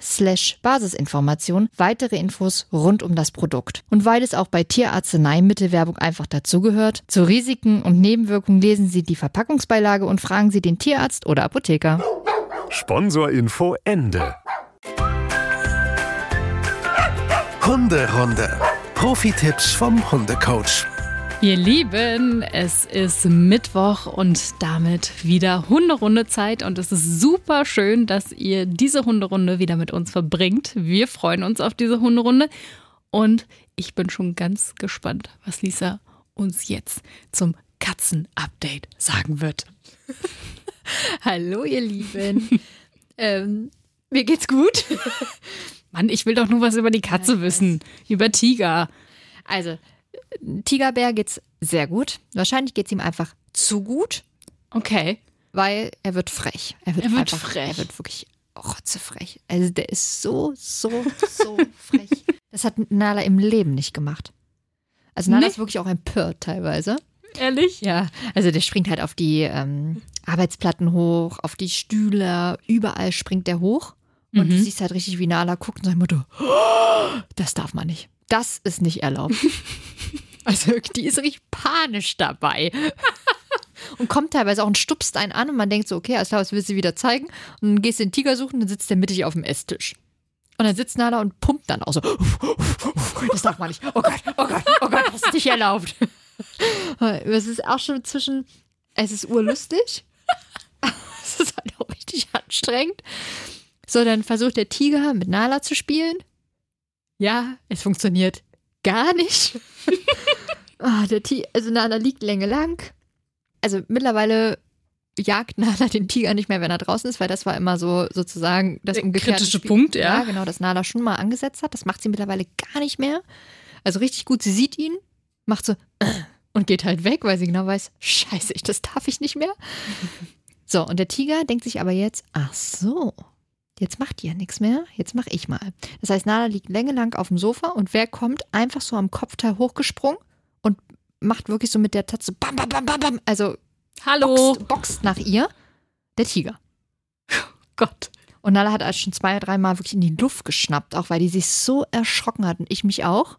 slash 0.00 0.58
Basisinformation 0.62 1.68
weitere 1.76 2.16
Infos 2.16 2.66
rund 2.72 3.02
um 3.02 3.14
das 3.14 3.30
Produkt. 3.30 3.84
Und 3.90 4.04
weil 4.04 4.22
es 4.22 4.34
auch 4.34 4.48
bei 4.48 4.64
Tierarzneimittelwerbung 4.64 5.96
einfach 5.98 6.26
dazugehört, 6.26 7.02
zu 7.08 7.24
Risiken 7.24 7.82
und 7.82 8.00
Nebenwirkungen 8.00 8.60
lesen 8.60 8.88
Sie 8.88 9.02
die 9.02 9.16
Verpackungsbeilage 9.16 10.06
und 10.06 10.20
fragen 10.20 10.50
Sie 10.50 10.60
den 10.60 10.78
Tierarzt 10.78 11.26
oder 11.26 11.44
Apotheker. 11.44 12.02
Sponsorinfo 12.70 13.76
Ende. 13.84 14.34
Hunderunde. 17.64 18.60
Profi-Tipps 18.94 19.72
vom 19.72 20.10
Hundecoach. 20.10 20.86
Ihr 21.44 21.58
Lieben, 21.58 22.40
es 22.40 22.86
ist 22.86 23.26
Mittwoch 23.26 24.06
und 24.06 24.62
damit 24.62 25.12
wieder 25.26 25.68
Hunderunde-Zeit 25.68 26.62
und 26.62 26.78
es 26.78 26.90
ist 26.90 27.20
super 27.20 27.66
schön, 27.66 28.06
dass 28.06 28.32
ihr 28.32 28.64
diese 28.64 29.04
Hunderunde 29.04 29.58
wieder 29.58 29.76
mit 29.76 29.92
uns 29.92 30.10
verbringt. 30.10 30.72
Wir 30.74 31.06
freuen 31.06 31.42
uns 31.42 31.60
auf 31.60 31.74
diese 31.74 32.00
Hunderunde 32.00 32.48
und 33.10 33.46
ich 33.76 33.94
bin 33.94 34.08
schon 34.08 34.36
ganz 34.36 34.74
gespannt, 34.76 35.28
was 35.44 35.60
Lisa 35.60 36.00
uns 36.32 36.68
jetzt 36.68 37.02
zum 37.30 37.54
Katzen-Update 37.78 38.88
sagen 38.96 39.42
wird. 39.42 39.66
Hallo 41.20 41.64
ihr 41.64 41.82
Lieben. 41.82 42.58
ähm, 43.18 43.70
mir 44.08 44.24
geht's 44.24 44.48
gut. 44.48 44.86
Mann, 45.92 46.08
ich 46.08 46.24
will 46.24 46.36
doch 46.36 46.48
nur 46.48 46.62
was 46.62 46.76
über 46.76 46.90
die 46.90 47.02
Katze 47.02 47.42
wissen. 47.42 47.80
Über 48.08 48.32
Tiger. 48.32 48.88
Also, 49.44 49.76
Tigerbär 50.64 51.12
geht's 51.12 51.40
sehr 51.60 51.86
gut. 51.86 52.20
Wahrscheinlich 52.34 52.74
geht's 52.74 52.92
ihm 52.92 53.00
einfach 53.00 53.34
zu 53.52 53.82
gut, 53.82 54.24
Okay. 54.70 55.18
weil 55.52 55.90
er 56.02 56.14
wird 56.14 56.30
frech. 56.30 56.76
Er 56.84 56.96
wird, 56.96 57.06
Er 57.06 57.10
wird 57.12 57.20
einfach, 57.32 57.38
frech. 57.50 57.68
Er 57.70 57.78
wird 57.78 57.98
wirklich 57.98 58.26
rotzefrech. 58.56 59.40
Also 59.48 59.70
der 59.70 59.88
ist 59.88 60.22
so, 60.22 60.52
so, 60.56 60.90
so 61.30 61.56
frech. 61.78 62.10
Das 62.50 62.64
hat 62.64 62.74
Nala 62.90 63.22
im 63.22 63.38
Leben 63.38 63.72
nicht 63.74 63.94
gemacht. 63.94 64.32
Also 65.14 65.30
Nala 65.30 65.42
Nee. 65.42 65.50
ist 65.50 65.58
wirklich 65.58 65.78
auch 65.78 65.86
empört 65.86 66.40
teilweise. 66.40 66.96
Ehrlich? 67.36 67.80
Ja, 67.80 68.08
also 68.34 68.50
der 68.52 68.60
springt 68.60 68.88
halt 68.88 69.00
auf 69.00 69.14
die 69.14 69.40
ähm, 69.42 70.02
Arbeitsplatten 70.24 70.92
hoch, 70.92 71.38
auf 71.42 71.56
die 71.56 71.68
Stühle, 71.68 72.58
überall 72.68 73.10
springt 73.12 73.46
der 73.48 73.58
hoch. 73.60 73.94
Und 74.32 74.48
du 74.50 74.54
Mhm. 74.56 74.62
siehst 74.62 74.80
halt 74.80 74.92
richtig, 74.92 75.18
wie 75.18 75.26
Nala 75.28 75.54
guckt 75.56 75.78
und 75.80 75.84
sagt 75.86 75.96
Mutter, 75.98 76.26
"Oh, 76.40 77.20
das 77.36 77.54
darf 77.54 77.74
man 77.74 77.86
nicht. 77.86 78.08
Das 78.28 78.58
ist 78.64 78.82
nicht 78.82 79.02
erlaubt. 79.02 79.34
also 80.44 80.72
die 80.96 81.06
ist 81.06 81.18
richtig 81.18 81.42
panisch 81.50 82.16
dabei. 82.16 82.70
und 83.98 84.08
kommt 84.08 84.32
teilweise 84.32 84.62
auch 84.62 84.66
und 84.66 84.78
stupst 84.78 85.16
einen 85.16 85.32
an 85.32 85.50
und 85.50 85.56
man 85.56 85.70
denkt 85.70 85.88
so, 85.88 85.96
okay, 85.96 86.16
alles 86.16 86.28
klar, 86.28 86.40
was 86.40 86.52
willst 86.52 86.68
du 86.68 86.74
wieder 86.74 86.96
zeigen? 86.96 87.26
Und 87.60 87.74
dann 87.74 87.82
gehst 87.82 87.98
du 87.98 88.04
den 88.04 88.12
Tiger 88.12 88.36
suchen, 88.36 88.60
dann 88.60 88.68
sitzt 88.68 88.90
der 88.90 88.96
mittig 88.96 89.24
auf 89.24 89.34
dem 89.34 89.44
Esstisch. 89.44 89.94
Und 90.56 90.66
dann 90.66 90.76
sitzt 90.76 90.98
Nala 90.98 91.20
und 91.20 91.40
pumpt 91.40 91.68
dann 91.68 91.82
auch 91.82 91.92
so. 91.92 92.00
Das 92.00 93.42
darf 93.42 93.58
man 93.58 93.68
nicht. 93.68 93.82
Oh 93.94 94.02
Gott, 94.02 94.22
oh 94.36 94.46
Gott, 94.46 94.62
oh 94.82 94.88
Gott, 94.88 95.04
das 95.08 95.22
ist 95.22 95.34
nicht 95.34 95.46
erlaubt. 95.46 95.94
Es 96.98 97.46
ist 97.46 97.64
auch 97.64 97.78
schon 97.78 98.02
zwischen, 98.02 98.44
es 98.94 99.12
ist 99.12 99.26
urlustig. 99.26 100.04
Es 101.22 101.40
ist 101.40 101.56
halt 101.56 101.72
auch 101.78 101.88
richtig 101.88 102.28
anstrengend. 102.32 103.02
So, 103.86 104.04
dann 104.04 104.22
versucht 104.22 104.56
der 104.56 104.68
Tiger 104.68 105.14
mit 105.14 105.28
Nala 105.28 105.62
zu 105.62 105.74
spielen. 105.74 106.16
Ja, 107.18 107.56
es 107.68 107.82
funktioniert 107.82 108.42
gar 108.82 109.14
nicht. 109.14 109.58
Ah, 110.78 111.06
der 111.06 111.22
Tiger, 111.22 111.48
also 111.52 111.70
Nala 111.70 111.96
liegt 111.96 112.22
Länge 112.22 112.46
lang. 112.46 112.82
Also 113.60 113.80
mittlerweile 113.88 114.58
jagt 115.18 115.58
Nala 115.58 115.88
den 115.88 116.08
Tiger 116.08 116.34
nicht 116.34 116.48
mehr, 116.48 116.60
wenn 116.60 116.70
er 116.70 116.78
draußen 116.78 117.08
ist, 117.08 117.20
weil 117.20 117.28
das 117.28 117.46
war 117.46 117.56
immer 117.56 117.78
so 117.78 118.06
sozusagen 118.12 118.80
das 118.82 118.96
Der 118.96 119.04
umgekehrte 119.04 119.38
kritische 119.38 119.58
Spiel. 119.58 119.68
Punkt, 119.68 119.94
ja. 119.94 120.18
Ja, 120.18 120.24
genau, 120.24 120.44
das 120.44 120.60
Nala 120.60 120.84
schon 120.84 121.02
mal 121.02 121.16
angesetzt 121.16 121.62
hat. 121.62 121.74
Das 121.74 121.84
macht 121.84 122.02
sie 122.02 122.08
mittlerweile 122.08 122.46
gar 122.72 122.80
nicht 122.80 122.98
mehr. 122.98 123.22
Also 123.84 123.98
richtig 124.00 124.24
gut, 124.24 124.42
sie 124.42 124.52
sieht 124.52 124.78
ihn, 124.78 124.96
macht 125.46 125.64
so 125.64 125.74
und 126.52 126.66
geht 126.66 126.84
halt 126.84 127.04
weg, 127.04 127.24
weil 127.24 127.38
sie 127.38 127.46
genau 127.46 127.66
weiß, 127.66 127.92
scheiße, 128.00 128.52
ich, 128.54 128.62
das 128.62 128.82
darf 128.82 129.08
ich 129.08 129.20
nicht 129.20 129.36
mehr. 129.36 129.52
So, 130.66 130.84
und 130.84 130.98
der 130.98 131.08
Tiger 131.08 131.44
denkt 131.44 131.62
sich 131.62 131.78
aber 131.78 131.90
jetzt, 131.90 132.24
ach 132.32 132.54
so, 132.54 133.12
jetzt 133.78 133.98
macht 133.98 134.22
ja 134.22 134.32
nichts 134.32 134.60
mehr, 134.60 134.84
jetzt 134.96 135.14
mach 135.14 135.26
ich 135.28 135.46
mal. 135.46 135.60
Das 136.00 136.08
heißt, 136.08 136.24
Nala 136.24 136.46
liegt 136.46 136.70
längelang 136.70 137.14
auf 137.14 137.28
dem 137.28 137.36
Sofa 137.36 137.68
und 137.68 137.92
wer 137.92 138.06
kommt 138.06 138.42
einfach 138.52 138.80
so 138.80 138.96
am 138.96 139.10
Kopfteil 139.10 139.58
hochgesprungen 139.58 140.18
macht 141.24 141.48
wirklich 141.48 141.70
so 141.70 141.78
mit 141.78 141.94
der 141.94 142.06
Tatze 142.06 142.32
bam, 142.32 142.54
bam, 142.56 142.68
bam, 142.68 142.84
bam, 142.86 143.00
bam, 143.00 143.20
also 143.26 143.56
Hallo. 144.04 144.34
boxt, 144.54 144.68
boxt 144.68 145.04
nach 145.04 145.16
ihr, 145.18 145.48
der 146.18 146.26
Tiger. 146.26 146.58
Gott. 147.76 148.10
Und 148.42 148.52
Nala 148.52 148.70
hat 148.72 148.82
also 148.82 148.98
schon 148.98 149.12
zwei 149.12 149.38
dreimal 149.40 149.78
wirklich 149.78 149.94
in 149.94 150.00
die 150.02 150.14
Luft 150.20 150.44
geschnappt, 150.44 150.94
auch 150.94 151.08
weil 151.10 151.18
die 151.18 151.28
sich 151.30 151.46
so 151.46 151.84
erschrocken 151.90 152.46
hat 152.46 152.60
und 152.60 152.70
ich 152.70 152.84
mich 152.84 153.04
auch. 153.04 153.38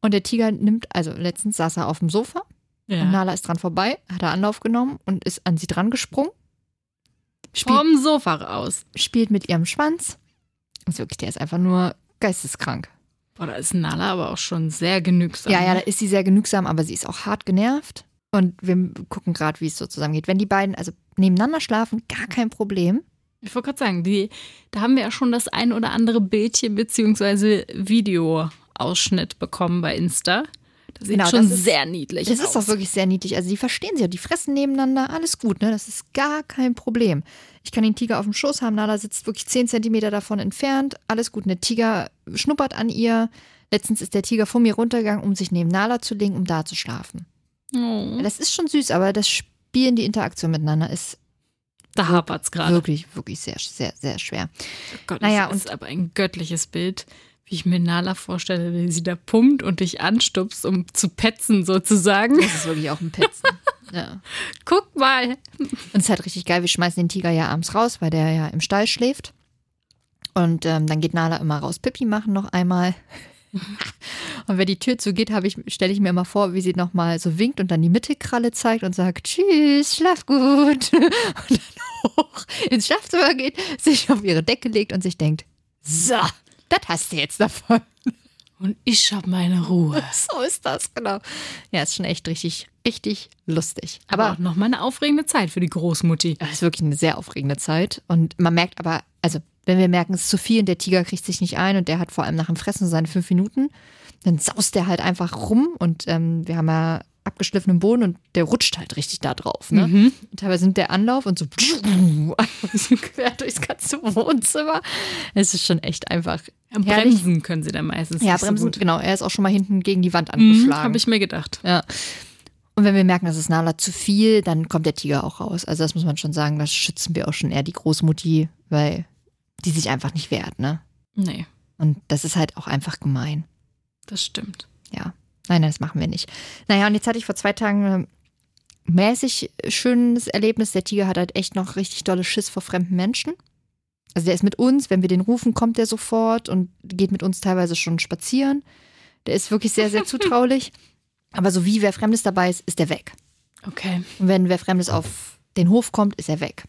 Und 0.00 0.14
der 0.14 0.22
Tiger 0.22 0.50
nimmt, 0.52 0.86
also 0.94 1.12
letztens 1.12 1.56
saß 1.56 1.76
er 1.78 1.88
auf 1.88 1.98
dem 1.98 2.08
Sofa 2.10 2.40
und 2.88 2.94
Ja. 2.96 3.04
Nala 3.04 3.32
ist 3.32 3.42
dran 3.48 3.58
vorbei, 3.58 3.98
hat 4.12 4.22
er 4.22 4.30
Anlauf 4.30 4.60
genommen 4.60 4.98
und 5.06 5.24
ist 5.24 5.44
an 5.44 5.56
sie 5.56 5.66
dran 5.66 5.90
gesprungen. 5.90 6.30
Spielt, 7.54 7.76
Vom 7.76 7.96
Sofa 8.02 8.34
raus. 8.36 8.86
spielt 8.96 9.30
mit 9.30 9.48
ihrem 9.48 9.66
Schwanz. 9.66 10.18
Also 10.86 10.98
wirklich, 11.00 11.18
der 11.18 11.28
ist 11.28 11.40
einfach 11.40 11.58
nur 11.58 11.94
geisteskrank. 12.20 12.88
Boah, 13.34 13.46
da 13.46 13.54
ist 13.54 13.74
Nala 13.74 14.12
aber 14.12 14.30
auch 14.30 14.38
schon 14.38 14.70
sehr 14.70 15.00
genügsam. 15.00 15.52
Ja, 15.52 15.64
ja, 15.64 15.74
da 15.74 15.80
ist 15.80 15.98
sie 15.98 16.08
sehr 16.08 16.24
genügsam, 16.24 16.66
aber 16.66 16.84
sie 16.84 16.94
ist 16.94 17.08
auch 17.08 17.20
hart 17.26 17.46
genervt. 17.46 18.04
Und 18.30 18.54
wir 18.62 18.90
gucken 19.08 19.34
gerade, 19.34 19.60
wie 19.60 19.66
es 19.66 19.76
so 19.76 19.86
zusammengeht. 19.86 20.28
Wenn 20.28 20.38
die 20.38 20.46
beiden 20.46 20.74
also 20.74 20.92
nebeneinander 21.16 21.60
schlafen, 21.60 22.02
gar 22.08 22.26
kein 22.26 22.50
Problem. 22.50 23.02
Ich 23.40 23.54
wollte 23.54 23.66
gerade 23.66 23.78
sagen, 23.78 24.04
die, 24.04 24.30
da 24.70 24.80
haben 24.80 24.96
wir 24.96 25.02
ja 25.02 25.10
schon 25.10 25.32
das 25.32 25.48
ein 25.48 25.72
oder 25.72 25.90
andere 25.90 26.20
Bildchen 26.20 26.74
beziehungsweise 26.74 27.66
Videoausschnitt 27.74 29.38
bekommen 29.38 29.80
bei 29.82 29.96
Insta. 29.96 30.44
Das 30.94 31.08
sieht 31.08 31.16
Genau, 31.18 31.28
schon 31.28 31.42
das 31.48 31.58
ist- 31.58 31.64
sehr 31.64 31.84
niedlich 31.86 32.28
Das 32.28 32.40
aus. 32.40 32.46
ist 32.46 32.56
doch 32.56 32.68
wirklich 32.68 32.90
sehr 32.90 33.06
niedlich. 33.06 33.36
Also 33.36 33.48
die 33.48 33.56
verstehen 33.56 33.92
sich 33.92 34.00
ja, 34.02 34.08
die 34.08 34.18
fressen 34.18 34.54
nebeneinander, 34.54 35.10
alles 35.10 35.38
gut, 35.38 35.60
ne? 35.62 35.70
Das 35.70 35.88
ist 35.88 36.12
gar 36.12 36.42
kein 36.42 36.74
Problem. 36.74 37.22
Ich 37.64 37.70
kann 37.72 37.84
den 37.84 37.94
Tiger 37.94 38.18
auf 38.18 38.24
dem 38.24 38.32
Schoß 38.32 38.62
haben, 38.62 38.74
Nala 38.76 38.98
sitzt 38.98 39.26
wirklich 39.26 39.46
10 39.46 39.68
Zentimeter 39.68 40.10
davon 40.10 40.38
entfernt, 40.38 40.96
alles 41.08 41.32
gut. 41.32 41.46
Der 41.46 41.60
Tiger 41.60 42.10
schnuppert 42.34 42.74
an 42.74 42.88
ihr. 42.88 43.30
Letztens 43.70 44.02
ist 44.02 44.14
der 44.14 44.22
Tiger 44.22 44.46
vor 44.46 44.60
mir 44.60 44.74
runtergegangen, 44.74 45.24
um 45.24 45.34
sich 45.34 45.50
neben 45.50 45.68
Nala 45.70 46.00
zu 46.00 46.14
legen, 46.14 46.36
um 46.36 46.44
da 46.44 46.64
zu 46.64 46.74
schlafen. 46.74 47.26
Oh, 47.74 48.18
Das 48.22 48.38
ist 48.38 48.52
schon 48.52 48.66
süß, 48.66 48.90
aber 48.90 49.12
das 49.14 49.28
Spielen, 49.28 49.96
die 49.96 50.04
Interaktion 50.04 50.50
miteinander 50.50 50.90
ist 50.90 51.18
da 51.94 52.08
hapert's 52.08 52.50
gerade. 52.50 52.72
wirklich, 52.74 53.06
wirklich 53.14 53.38
sehr, 53.40 53.56
sehr, 53.58 53.92
sehr 54.00 54.18
schwer. 54.18 54.48
Oh 54.94 54.98
Gott, 55.06 55.20
Naja, 55.22 55.46
das 55.48 55.56
ist 55.58 55.70
aber 55.70 55.86
ein 55.86 56.10
göttliches 56.14 56.66
Bild, 56.66 57.06
wie 57.52 57.56
ich 57.56 57.66
mir 57.66 57.78
Nala 57.78 58.14
vorstelle, 58.14 58.72
wie 58.72 58.90
sie 58.90 59.02
da 59.02 59.14
pumpt 59.14 59.62
und 59.62 59.80
dich 59.80 60.00
anstupst, 60.00 60.64
um 60.64 60.86
zu 60.94 61.10
petzen 61.10 61.66
sozusagen. 61.66 62.40
Das 62.40 62.54
ist 62.54 62.66
wirklich 62.66 62.88
auch 62.88 63.00
ein 63.02 63.10
Petzen. 63.10 63.50
ja. 63.92 64.22
Guck 64.64 64.96
mal. 64.96 65.36
Und 65.58 65.70
es 65.92 66.04
ist 66.04 66.08
halt 66.08 66.24
richtig 66.24 66.46
geil, 66.46 66.62
wir 66.62 66.68
schmeißen 66.68 67.02
den 67.02 67.10
Tiger 67.10 67.30
ja 67.30 67.48
abends 67.48 67.74
raus, 67.74 68.00
weil 68.00 68.08
der 68.08 68.32
ja 68.32 68.46
im 68.48 68.62
Stall 68.62 68.86
schläft. 68.86 69.34
Und 70.32 70.64
ähm, 70.64 70.86
dann 70.86 71.02
geht 71.02 71.12
Nala 71.12 71.36
immer 71.36 71.58
raus 71.58 71.78
Pipi 71.78 72.06
machen 72.06 72.32
noch 72.32 72.54
einmal. 72.54 72.94
Und 74.46 74.56
wenn 74.56 74.66
die 74.66 74.78
Tür 74.78 74.96
zugeht, 74.96 75.28
ich, 75.42 75.58
stelle 75.66 75.92
ich 75.92 76.00
mir 76.00 76.08
immer 76.08 76.24
vor, 76.24 76.54
wie 76.54 76.62
sie 76.62 76.72
nochmal 76.72 77.18
so 77.18 77.38
winkt 77.38 77.60
und 77.60 77.70
dann 77.70 77.82
die 77.82 77.90
Mittelkralle 77.90 78.52
zeigt 78.52 78.82
und 78.82 78.94
sagt, 78.94 79.24
tschüss, 79.24 79.94
schlaf 79.94 80.24
gut. 80.24 80.38
Und 80.94 81.50
dann 81.50 82.16
hoch 82.16 82.46
ins 82.70 82.86
Schlafzimmer 82.86 83.34
geht, 83.34 83.58
sich 83.78 84.10
auf 84.10 84.24
ihre 84.24 84.42
Decke 84.42 84.70
legt 84.70 84.94
und 84.94 85.02
sich 85.02 85.18
denkt, 85.18 85.44
so, 85.82 86.16
das 86.72 86.88
hast 86.88 87.12
du 87.12 87.16
jetzt 87.16 87.40
davon. 87.40 87.80
Und 88.58 88.76
ich 88.84 89.12
habe 89.12 89.28
meine 89.28 89.66
Ruhe. 89.66 90.02
So 90.12 90.40
ist 90.42 90.64
das, 90.64 90.94
genau. 90.94 91.18
Ja, 91.72 91.82
ist 91.82 91.96
schon 91.96 92.04
echt 92.04 92.28
richtig, 92.28 92.68
richtig 92.86 93.28
lustig. 93.46 94.00
Aber 94.06 94.24
Aber 94.24 94.32
auch 94.34 94.38
nochmal 94.38 94.66
eine 94.66 94.82
aufregende 94.82 95.26
Zeit 95.26 95.50
für 95.50 95.60
die 95.60 95.68
Großmutti. 95.68 96.36
es 96.38 96.52
ist 96.52 96.62
wirklich 96.62 96.82
eine 96.82 96.96
sehr 96.96 97.18
aufregende 97.18 97.56
Zeit. 97.56 98.02
Und 98.06 98.38
man 98.38 98.54
merkt 98.54 98.78
aber, 98.78 99.02
also 99.20 99.40
wenn 99.64 99.78
wir 99.78 99.88
merken, 99.88 100.14
es 100.14 100.22
ist 100.22 100.30
zu 100.30 100.38
viel 100.38 100.60
und 100.60 100.66
der 100.66 100.78
Tiger 100.78 101.04
kriegt 101.04 101.24
sich 101.24 101.40
nicht 101.40 101.58
ein 101.58 101.76
und 101.76 101.88
der 101.88 101.98
hat 101.98 102.12
vor 102.12 102.24
allem 102.24 102.36
nach 102.36 102.46
dem 102.46 102.56
Fressen 102.56 102.88
seine 102.88 103.08
fünf 103.08 103.28
Minuten, 103.30 103.68
dann 104.24 104.38
saust 104.38 104.74
der 104.76 104.86
halt 104.86 105.00
einfach 105.00 105.36
rum 105.36 105.70
und 105.78 106.04
ähm, 106.06 106.46
wir 106.46 106.56
haben 106.56 106.68
ja 106.68 107.00
abgeschliffenen 107.24 107.78
Boden 107.78 108.02
und 108.02 108.18
der 108.34 108.44
rutscht 108.44 108.78
halt 108.78 108.96
richtig 108.96 109.20
da 109.20 109.34
drauf. 109.34 109.70
Ne? 109.70 109.86
Mhm. 109.86 110.12
Und 110.30 110.40
teilweise 110.40 110.64
nimmt 110.64 110.76
der 110.76 110.90
Anlauf 110.90 111.24
und 111.26 111.38
so, 111.38 111.46
so 112.74 112.96
quer 113.00 113.30
durchs 113.32 113.60
ganze 113.60 114.02
Wohnzimmer. 114.02 114.80
Es 115.34 115.54
ist 115.54 115.64
schon 115.66 115.78
echt 115.80 116.10
einfach 116.10 116.40
herrlich. 116.70 117.14
Bremsen 117.14 117.42
können 117.42 117.62
sie 117.62 117.70
dann 117.70 117.86
meistens 117.86 118.22
Ja, 118.22 118.36
bremsen, 118.36 118.72
so 118.72 118.78
genau. 118.78 118.98
Er 118.98 119.14
ist 119.14 119.22
auch 119.22 119.30
schon 119.30 119.42
mal 119.44 119.52
hinten 119.52 119.80
gegen 119.80 120.02
die 120.02 120.12
Wand 120.12 120.28
Mhm, 120.28 120.34
angeschlagen. 120.42 120.82
habe 120.84 120.96
ich 120.96 121.06
mir 121.06 121.18
gedacht. 121.18 121.60
Ja. 121.62 121.82
Und 122.74 122.84
wenn 122.84 122.94
wir 122.94 123.04
merken, 123.04 123.26
das 123.26 123.36
ist 123.36 123.50
Nala 123.50 123.76
zu 123.76 123.92
viel, 123.92 124.40
dann 124.42 124.68
kommt 124.68 124.86
der 124.86 124.94
Tiger 124.94 125.24
auch 125.24 125.40
raus. 125.40 125.64
Also 125.64 125.84
das 125.84 125.94
muss 125.94 126.04
man 126.04 126.16
schon 126.16 126.32
sagen, 126.32 126.58
das 126.58 126.72
schützen 126.72 127.14
wir 127.14 127.28
auch 127.28 127.34
schon 127.34 127.50
eher 127.50 127.62
die 127.62 127.72
Großmutti, 127.74 128.48
weil 128.70 129.04
die 129.64 129.70
sich 129.70 129.90
einfach 129.90 130.14
nicht 130.14 130.30
wehrt, 130.30 130.58
ne? 130.58 130.80
Nee, 131.14 131.46
Und 131.76 131.98
das 132.08 132.24
ist 132.24 132.36
halt 132.36 132.56
auch 132.56 132.66
einfach 132.66 132.98
gemein. 132.98 133.44
das 134.06 134.24
stimmt. 134.24 134.66
Ja. 134.90 135.12
Nein, 135.52 135.60
nein, 135.60 135.70
das 135.70 135.80
machen 135.80 136.00
wir 136.00 136.08
nicht. 136.08 136.32
Naja, 136.66 136.86
und 136.86 136.94
jetzt 136.94 137.06
hatte 137.06 137.18
ich 137.18 137.26
vor 137.26 137.34
zwei 137.34 137.52
Tagen 137.52 137.84
ein 137.84 138.06
mäßig 138.86 139.50
schönes 139.68 140.26
Erlebnis. 140.26 140.72
Der 140.72 140.82
Tiger 140.82 141.06
hat 141.06 141.18
halt 141.18 141.36
echt 141.36 141.54
noch 141.54 141.76
richtig 141.76 142.04
dolle 142.04 142.24
Schiss 142.24 142.48
vor 142.48 142.62
fremden 142.62 142.96
Menschen. 142.96 143.34
Also 144.14 144.24
der 144.24 144.34
ist 144.34 144.44
mit 144.44 144.54
uns, 144.54 144.88
wenn 144.88 145.02
wir 145.02 145.10
den 145.10 145.20
rufen, 145.20 145.52
kommt 145.52 145.76
der 145.76 145.84
sofort 145.84 146.48
und 146.48 146.70
geht 146.82 147.12
mit 147.12 147.22
uns 147.22 147.42
teilweise 147.42 147.76
schon 147.76 147.98
spazieren. 147.98 148.64
Der 149.26 149.34
ist 149.34 149.50
wirklich 149.50 149.72
sehr, 149.72 149.90
sehr 149.90 150.04
zutraulich. 150.06 150.72
Aber 151.32 151.50
so 151.50 151.66
wie 151.66 151.82
wer 151.82 151.92
Fremdes 151.92 152.22
dabei 152.22 152.48
ist, 152.48 152.62
ist 152.62 152.80
er 152.80 152.88
weg. 152.88 153.12
Okay. 153.66 154.02
Und 154.20 154.28
wenn 154.28 154.48
wer 154.48 154.58
Fremdes 154.58 154.88
auf 154.88 155.38
den 155.58 155.68
Hof 155.68 155.92
kommt, 155.92 156.14
ist 156.14 156.30
er 156.30 156.40
weg. 156.40 156.64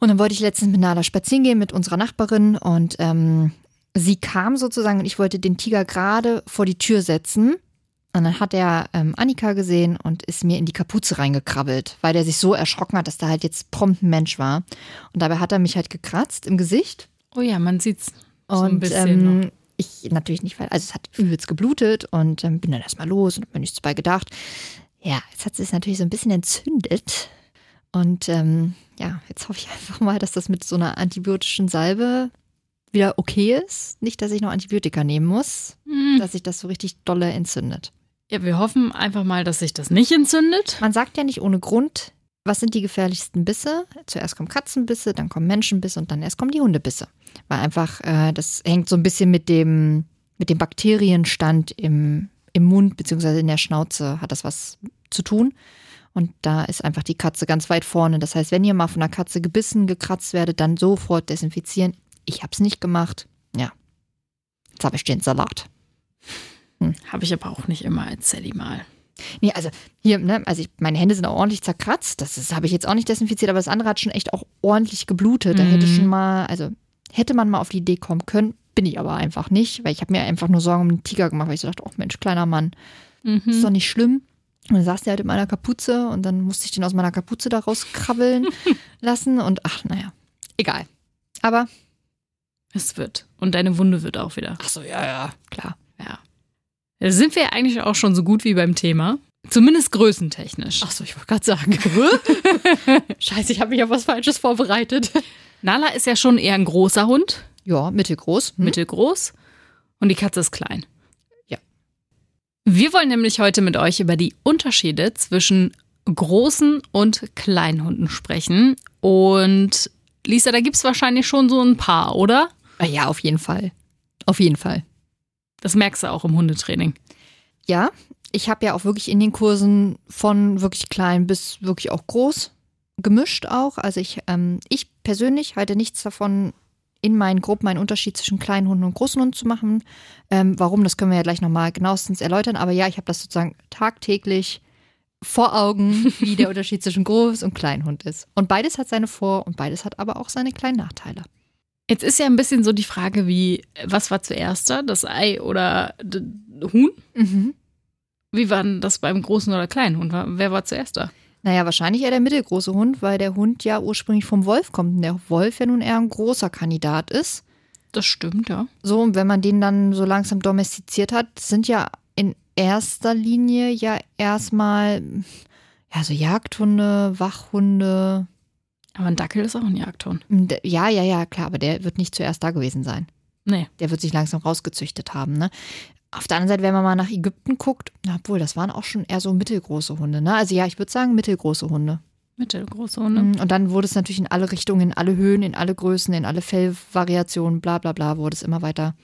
Und 0.00 0.08
dann 0.08 0.18
wollte 0.18 0.34
ich 0.34 0.40
letztens 0.40 0.72
mit 0.72 0.80
Nala 0.80 1.04
spazieren 1.04 1.44
gehen 1.44 1.58
mit 1.58 1.72
unserer 1.72 1.98
Nachbarin 1.98 2.56
und 2.56 2.96
ähm, 2.98 3.52
sie 3.94 4.16
kam 4.16 4.56
sozusagen 4.56 4.98
und 4.98 5.06
ich 5.06 5.18
wollte 5.18 5.38
den 5.38 5.56
Tiger 5.56 5.84
gerade 5.84 6.42
vor 6.46 6.66
die 6.66 6.78
Tür 6.78 7.02
setzen. 7.02 7.56
Und 8.16 8.22
dann 8.22 8.38
hat 8.38 8.54
er 8.54 8.88
ähm, 8.92 9.14
Annika 9.16 9.54
gesehen 9.54 9.98
und 10.00 10.22
ist 10.24 10.44
mir 10.44 10.56
in 10.56 10.66
die 10.66 10.72
Kapuze 10.72 11.18
reingekrabbelt, 11.18 11.96
weil 12.00 12.12
der 12.12 12.22
sich 12.24 12.36
so 12.36 12.54
erschrocken 12.54 12.96
hat, 12.96 13.08
dass 13.08 13.18
da 13.18 13.28
halt 13.28 13.42
jetzt 13.42 13.72
prompt 13.72 14.02
ein 14.02 14.10
Mensch 14.10 14.38
war. 14.38 14.62
Und 15.12 15.20
dabei 15.20 15.38
hat 15.38 15.50
er 15.50 15.58
mich 15.58 15.74
halt 15.74 15.90
gekratzt 15.90 16.46
im 16.46 16.56
Gesicht. 16.56 17.08
Oh 17.34 17.40
ja, 17.40 17.58
man 17.58 17.80
sieht's 17.80 18.12
so 18.48 18.60
ein 18.60 18.72
Und 18.72 18.80
bisschen 18.80 19.08
ähm, 19.08 19.40
noch. 19.40 19.50
ich 19.76 20.08
natürlich 20.12 20.44
nicht, 20.44 20.60
weil 20.60 20.68
also 20.68 20.84
es 20.84 20.94
hat 20.94 21.08
übelst 21.16 21.48
geblutet 21.48 22.04
und 22.12 22.44
ähm, 22.44 22.60
bin 22.60 22.70
dann 22.70 22.82
erstmal 22.82 23.08
los 23.08 23.36
und 23.36 23.44
habe 23.46 23.54
mir 23.54 23.60
nichts 23.60 23.80
dabei 23.80 23.94
gedacht. 23.94 24.30
Ja, 25.00 25.20
jetzt 25.32 25.44
hat 25.44 25.52
es 25.54 25.58
sich 25.58 25.72
natürlich 25.72 25.98
so 25.98 26.04
ein 26.04 26.10
bisschen 26.10 26.30
entzündet. 26.30 27.30
Und 27.90 28.28
ähm, 28.28 28.74
ja, 28.98 29.20
jetzt 29.28 29.48
hoffe 29.48 29.58
ich 29.58 29.68
einfach 29.72 29.98
mal, 29.98 30.20
dass 30.20 30.30
das 30.30 30.48
mit 30.48 30.62
so 30.62 30.76
einer 30.76 30.98
antibiotischen 30.98 31.66
Salbe 31.66 32.30
wieder 32.94 33.14
okay 33.18 33.60
ist. 33.66 34.00
Nicht, 34.02 34.22
dass 34.22 34.32
ich 34.32 34.40
noch 34.40 34.50
Antibiotika 34.50 35.04
nehmen 35.04 35.26
muss, 35.26 35.76
Hm. 35.86 36.18
dass 36.18 36.32
sich 36.32 36.42
das 36.42 36.60
so 36.60 36.68
richtig 36.68 36.96
dolle 37.04 37.30
entzündet. 37.30 37.92
Ja, 38.30 38.42
wir 38.42 38.58
hoffen 38.58 38.92
einfach 38.92 39.24
mal, 39.24 39.44
dass 39.44 39.58
sich 39.58 39.74
das 39.74 39.90
nicht 39.90 40.10
entzündet. 40.10 40.78
Man 40.80 40.92
sagt 40.92 41.16
ja 41.18 41.24
nicht 41.24 41.42
ohne 41.42 41.58
Grund, 41.58 42.12
was 42.44 42.60
sind 42.60 42.74
die 42.74 42.80
gefährlichsten 42.80 43.44
Bisse? 43.44 43.84
Zuerst 44.06 44.36
kommen 44.36 44.48
Katzenbisse, 44.48 45.12
dann 45.12 45.28
kommen 45.28 45.46
Menschenbisse 45.46 46.00
und 46.00 46.10
dann 46.10 46.22
erst 46.22 46.38
kommen 46.38 46.50
die 46.50 46.60
Hundebisse. 46.60 47.08
Weil 47.48 47.60
einfach, 47.60 48.00
äh, 48.00 48.32
das 48.32 48.62
hängt 48.64 48.88
so 48.88 48.96
ein 48.96 49.02
bisschen 49.02 49.30
mit 49.30 49.48
dem, 49.48 50.04
mit 50.38 50.50
dem 50.50 50.58
Bakterienstand 50.58 51.72
im, 51.72 52.28
im 52.52 52.64
Mund 52.64 52.96
bzw. 52.96 53.40
in 53.40 53.46
der 53.46 53.58
Schnauze 53.58 54.20
hat 54.20 54.32
das 54.32 54.44
was 54.44 54.78
zu 55.10 55.22
tun. 55.22 55.54
Und 56.12 56.30
da 56.42 56.64
ist 56.64 56.84
einfach 56.84 57.02
die 57.02 57.16
Katze 57.16 57.44
ganz 57.44 57.68
weit 57.70 57.84
vorne. 57.84 58.20
Das 58.20 58.34
heißt, 58.36 58.52
wenn 58.52 58.62
ihr 58.62 58.72
mal 58.74 58.86
von 58.86 59.02
einer 59.02 59.10
Katze 59.10 59.40
gebissen, 59.40 59.86
gekratzt 59.86 60.32
werdet, 60.32 60.60
dann 60.60 60.76
sofort 60.76 61.28
desinfizieren. 61.28 61.96
Ich 62.24 62.42
habe 62.42 62.50
es 62.52 62.60
nicht 62.60 62.80
gemacht. 62.80 63.26
Ja. 63.56 63.72
Jetzt 64.72 64.84
habe 64.84 64.96
ich 64.96 65.04
den 65.04 65.20
Salat. 65.20 65.66
Habe 67.08 67.24
ich 67.24 67.32
aber 67.32 67.50
auch 67.50 67.66
nicht 67.68 67.84
immer 67.84 68.06
als 68.06 68.30
Sally 68.30 68.52
mal. 68.54 68.84
Nee, 69.40 69.52
also 69.52 69.70
hier, 70.00 70.18
ne, 70.18 70.42
also 70.44 70.60
ich, 70.62 70.68
meine 70.80 70.98
Hände 70.98 71.14
sind 71.14 71.24
auch 71.24 71.36
ordentlich 71.36 71.62
zerkratzt. 71.62 72.20
Das, 72.20 72.52
habe 72.52 72.66
ich 72.66 72.72
jetzt 72.72 72.86
auch 72.86 72.94
nicht 72.94 73.08
desinfiziert, 73.08 73.48
aber 73.48 73.58
das 73.58 73.68
andere 73.68 73.88
hat 73.88 74.00
schon 74.00 74.12
echt 74.12 74.32
auch 74.32 74.42
ordentlich 74.60 75.06
geblutet. 75.06 75.58
Da 75.58 75.62
hätte 75.62 75.86
Mhm. 75.86 75.94
schon 75.94 76.06
mal, 76.06 76.46
also 76.46 76.70
hätte 77.12 77.32
man 77.32 77.48
mal 77.48 77.60
auf 77.60 77.68
die 77.70 77.78
Idee 77.78 77.96
kommen 77.96 78.26
können, 78.26 78.54
bin 78.74 78.86
ich 78.86 78.98
aber 78.98 79.14
einfach 79.14 79.50
nicht, 79.50 79.84
weil 79.84 79.92
ich 79.92 80.00
habe 80.00 80.12
mir 80.12 80.22
einfach 80.22 80.48
nur 80.48 80.60
Sorgen 80.60 80.82
um 80.82 80.88
den 80.88 81.04
Tiger 81.04 81.30
gemacht, 81.30 81.46
weil 81.48 81.54
ich 81.54 81.60
so 81.60 81.68
dachte, 81.68 81.84
oh 81.86 81.90
Mensch, 81.96 82.18
kleiner 82.20 82.44
Mann, 82.44 82.72
ist 83.22 83.46
Mhm. 83.46 83.62
doch 83.62 83.70
nicht 83.70 83.88
schlimm. 83.88 84.22
Und 84.68 84.76
dann 84.76 84.84
saß 84.84 85.02
der 85.02 85.12
halt 85.12 85.20
in 85.20 85.26
meiner 85.26 85.46
Kapuze 85.46 86.08
und 86.08 86.22
dann 86.22 86.40
musste 86.40 86.64
ich 86.66 86.72
den 86.72 86.84
aus 86.84 86.92
meiner 86.94 87.12
Kapuze 87.12 87.48
da 87.50 87.60
rauskrabbeln 87.60 88.46
lassen 89.00 89.40
und 89.40 89.64
ach, 89.64 89.84
naja, 89.84 90.12
egal. 90.56 90.86
Aber, 91.40 91.66
Es 92.74 92.96
wird. 92.96 93.26
Und 93.38 93.54
deine 93.54 93.78
Wunde 93.78 94.02
wird 94.02 94.18
auch 94.18 94.36
wieder. 94.36 94.58
ach 94.60 94.68
so, 94.68 94.82
ja, 94.82 95.04
ja, 95.04 95.32
klar. 95.50 95.76
Ja. 95.98 96.18
Da 97.00 97.10
sind 97.10 97.34
wir 97.36 97.52
eigentlich 97.52 97.80
auch 97.80 97.94
schon 97.94 98.14
so 98.14 98.22
gut 98.24 98.44
wie 98.44 98.54
beim 98.54 98.74
Thema. 98.74 99.18
Zumindest 99.50 99.92
größentechnisch. 99.92 100.80
Ach 100.84 100.90
so, 100.90 101.04
ich 101.04 101.14
wollte 101.16 101.26
gerade 101.26 101.44
sagen. 101.44 101.78
Scheiße, 103.18 103.52
ich 103.52 103.60
habe 103.60 103.70
mich 103.70 103.82
auf 103.82 103.90
was 103.90 104.04
Falsches 104.04 104.38
vorbereitet. 104.38 105.10
Nala 105.62 105.88
ist 105.88 106.06
ja 106.06 106.16
schon 106.16 106.38
eher 106.38 106.54
ein 106.54 106.64
großer 106.64 107.06
Hund, 107.06 107.44
Ja, 107.64 107.90
mittelgroß. 107.90 108.54
Hm? 108.56 108.64
mittelgroß. 108.64 109.34
Und 110.00 110.08
die 110.08 110.14
Katze 110.14 110.40
ist 110.40 110.50
klein. 110.50 110.84
Ja. 111.46 111.58
Wir 112.64 112.92
wollen 112.92 113.08
nämlich 113.08 113.38
heute 113.38 113.60
mit 113.62 113.76
euch 113.76 114.00
über 114.00 114.16
die 114.16 114.34
Unterschiede 114.42 115.14
zwischen 115.14 115.72
großen 116.06 116.82
und 116.92 117.22
kleinen 117.34 117.84
Hunden 117.84 118.08
sprechen. 118.08 118.76
Und 119.00 119.90
Lisa, 120.26 120.52
da 120.52 120.60
gibt 120.60 120.76
es 120.76 120.84
wahrscheinlich 120.84 121.26
schon 121.26 121.48
so 121.50 121.60
ein 121.62 121.76
paar, 121.76 122.16
oder? 122.16 122.48
Ah 122.78 122.86
Ja, 122.86 123.06
auf 123.06 123.20
jeden 123.20 123.38
Fall. 123.38 123.72
Auf 124.26 124.40
jeden 124.40 124.56
Fall. 124.56 124.84
Das 125.60 125.74
merkst 125.74 126.02
du 126.02 126.10
auch 126.10 126.24
im 126.24 126.36
Hundetraining. 126.36 126.94
Ja, 127.66 127.90
ich 128.32 128.48
habe 128.48 128.66
ja 128.66 128.74
auch 128.74 128.84
wirklich 128.84 129.10
in 129.10 129.20
den 129.20 129.32
Kursen 129.32 129.96
von 130.08 130.60
wirklich 130.60 130.88
klein 130.88 131.26
bis 131.26 131.62
wirklich 131.62 131.90
auch 131.90 132.06
groß 132.06 132.50
gemischt 132.98 133.46
auch. 133.46 133.78
Also 133.78 134.00
ich, 134.00 134.20
ähm, 134.26 134.60
ich 134.68 134.88
persönlich 135.02 135.56
halte 135.56 135.76
nichts 135.76 136.02
davon, 136.02 136.52
in 137.00 137.18
meinen 137.18 137.42
Gruppen 137.42 137.68
einen 137.68 137.80
Unterschied 137.80 138.16
zwischen 138.16 138.38
kleinen 138.38 138.66
Hunden 138.66 138.84
und 138.84 138.94
großen 138.94 139.20
Hunden 139.20 139.34
zu 139.34 139.46
machen. 139.46 139.84
Ähm, 140.30 140.58
warum, 140.58 140.82
das 140.84 140.96
können 140.96 141.10
wir 141.10 141.16
ja 141.18 141.22
gleich 141.22 141.42
nochmal 141.42 141.70
genauestens 141.70 142.22
erläutern. 142.22 142.56
Aber 142.56 142.70
ja, 142.72 142.88
ich 142.88 142.96
habe 142.96 143.04
das 143.04 143.20
sozusagen 143.20 143.54
tagtäglich 143.68 144.62
vor 145.22 145.54
Augen, 145.54 146.12
wie 146.18 146.34
der 146.36 146.48
Unterschied 146.50 146.82
zwischen 146.82 147.04
Groß- 147.04 147.44
und 147.44 147.54
Kleinhund 147.54 148.04
ist. 148.04 148.26
Und 148.34 148.48
beides 148.48 148.78
hat 148.78 148.88
seine 148.88 149.06
Vor- 149.06 149.46
und 149.46 149.56
beides 149.56 149.84
hat 149.84 149.98
aber 149.98 150.16
auch 150.16 150.30
seine 150.30 150.52
kleinen 150.52 150.78
Nachteile. 150.78 151.24
Jetzt 151.88 152.02
ist 152.02 152.18
ja 152.18 152.26
ein 152.26 152.36
bisschen 152.36 152.64
so 152.64 152.72
die 152.72 152.84
Frage, 152.84 153.26
wie, 153.26 153.62
was 153.84 154.10
war 154.10 154.22
zuerst 154.22 154.70
da? 154.70 154.82
Das 154.82 155.04
Ei 155.04 155.40
oder 155.40 155.94
Huhn? 156.72 156.90
Mhm. 157.14 157.54
Wie 158.32 158.50
war 158.50 158.62
denn 158.62 158.80
das 158.80 158.98
beim 158.98 159.20
großen 159.20 159.52
oder 159.52 159.66
kleinen 159.66 159.98
Hund? 159.98 160.12
Wer 160.12 160.50
war 160.50 160.64
zuerst 160.64 160.96
da? 160.96 161.10
Naja, 161.42 161.66
wahrscheinlich 161.66 162.02
eher 162.02 162.10
der 162.10 162.20
mittelgroße 162.20 162.72
Hund, 162.72 163.02
weil 163.02 163.18
der 163.18 163.34
Hund 163.34 163.64
ja 163.64 163.78
ursprünglich 163.78 164.24
vom 164.24 164.46
Wolf 164.46 164.72
kommt 164.72 164.96
und 164.96 165.02
der 165.02 165.20
Wolf 165.28 165.60
ja 165.60 165.66
nun 165.66 165.82
eher 165.82 165.98
ein 165.98 166.08
großer 166.08 166.48
Kandidat 166.48 167.10
ist. 167.10 167.44
Das 167.92 168.06
stimmt, 168.06 168.48
ja. 168.48 168.66
So, 168.82 169.00
und 169.00 169.14
wenn 169.14 169.26
man 169.26 169.42
den 169.42 169.60
dann 169.60 169.92
so 169.92 170.06
langsam 170.06 170.40
domestiziert 170.40 171.12
hat, 171.12 171.38
sind 171.38 171.68
ja 171.68 171.88
in 172.16 172.34
erster 172.56 173.14
Linie 173.14 173.70
ja 173.70 173.98
erstmal 174.16 175.02
ja, 175.94 176.02
so 176.02 176.12
Jagdhunde, 176.12 177.12
Wachhunde. 177.18 178.26
Aber 178.96 179.06
ein 179.06 179.16
Dackel 179.16 179.44
ist 179.44 179.56
auch 179.56 179.64
ein 179.64 179.76
Jagdhund. 179.76 180.24
D- 180.28 180.60
Ja, 180.62 180.88
ja, 180.88 181.02
ja, 181.02 181.26
klar, 181.26 181.46
aber 181.46 181.58
der 181.58 181.82
wird 181.84 181.98
nicht 181.98 182.14
zuerst 182.14 182.42
da 182.44 182.50
gewesen 182.52 182.82
sein. 182.84 183.06
Nee. 183.44 183.68
Der 183.80 183.90
wird 183.90 184.00
sich 184.00 184.12
langsam 184.12 184.40
rausgezüchtet 184.40 185.14
haben, 185.14 185.34
ne? 185.34 185.50
Auf 186.12 186.28
der 186.28 186.36
anderen 186.36 186.48
Seite, 186.48 186.62
wenn 186.62 186.72
man 186.74 186.84
mal 186.84 186.94
nach 186.94 187.10
Ägypten 187.10 187.58
guckt, 187.58 187.92
na, 188.06 188.14
obwohl, 188.16 188.38
das 188.38 188.54
waren 188.56 188.70
auch 188.70 188.84
schon 188.84 189.04
eher 189.04 189.20
so 189.20 189.32
mittelgroße 189.34 189.98
Hunde, 189.98 190.20
ne? 190.20 190.34
Also 190.34 190.54
ja, 190.54 190.64
ich 190.64 190.78
würde 190.78 190.92
sagen 190.92 191.14
mittelgroße 191.16 191.68
Hunde. 191.68 191.98
Mittelgroße 192.36 193.02
Hunde. 193.02 193.22
Mhm, 193.22 193.40
Und 193.40 193.50
dann 193.50 193.70
wurde 193.70 193.86
es 193.86 193.94
natürlich 193.96 194.20
in 194.20 194.28
alle 194.28 194.50
Richtungen, 194.52 194.80
in 194.80 194.92
alle 194.92 195.16
Höhen, 195.16 195.42
in 195.42 195.54
alle 195.56 195.74
Größen, 195.74 196.14
in 196.14 196.24
alle 196.24 196.40
Fellvariationen, 196.40 197.60
bla 197.60 197.78
bla 197.78 197.92
bla, 197.92 198.16
wurde 198.16 198.34
es 198.34 198.42
immer 198.42 198.62
weiter 198.62 198.94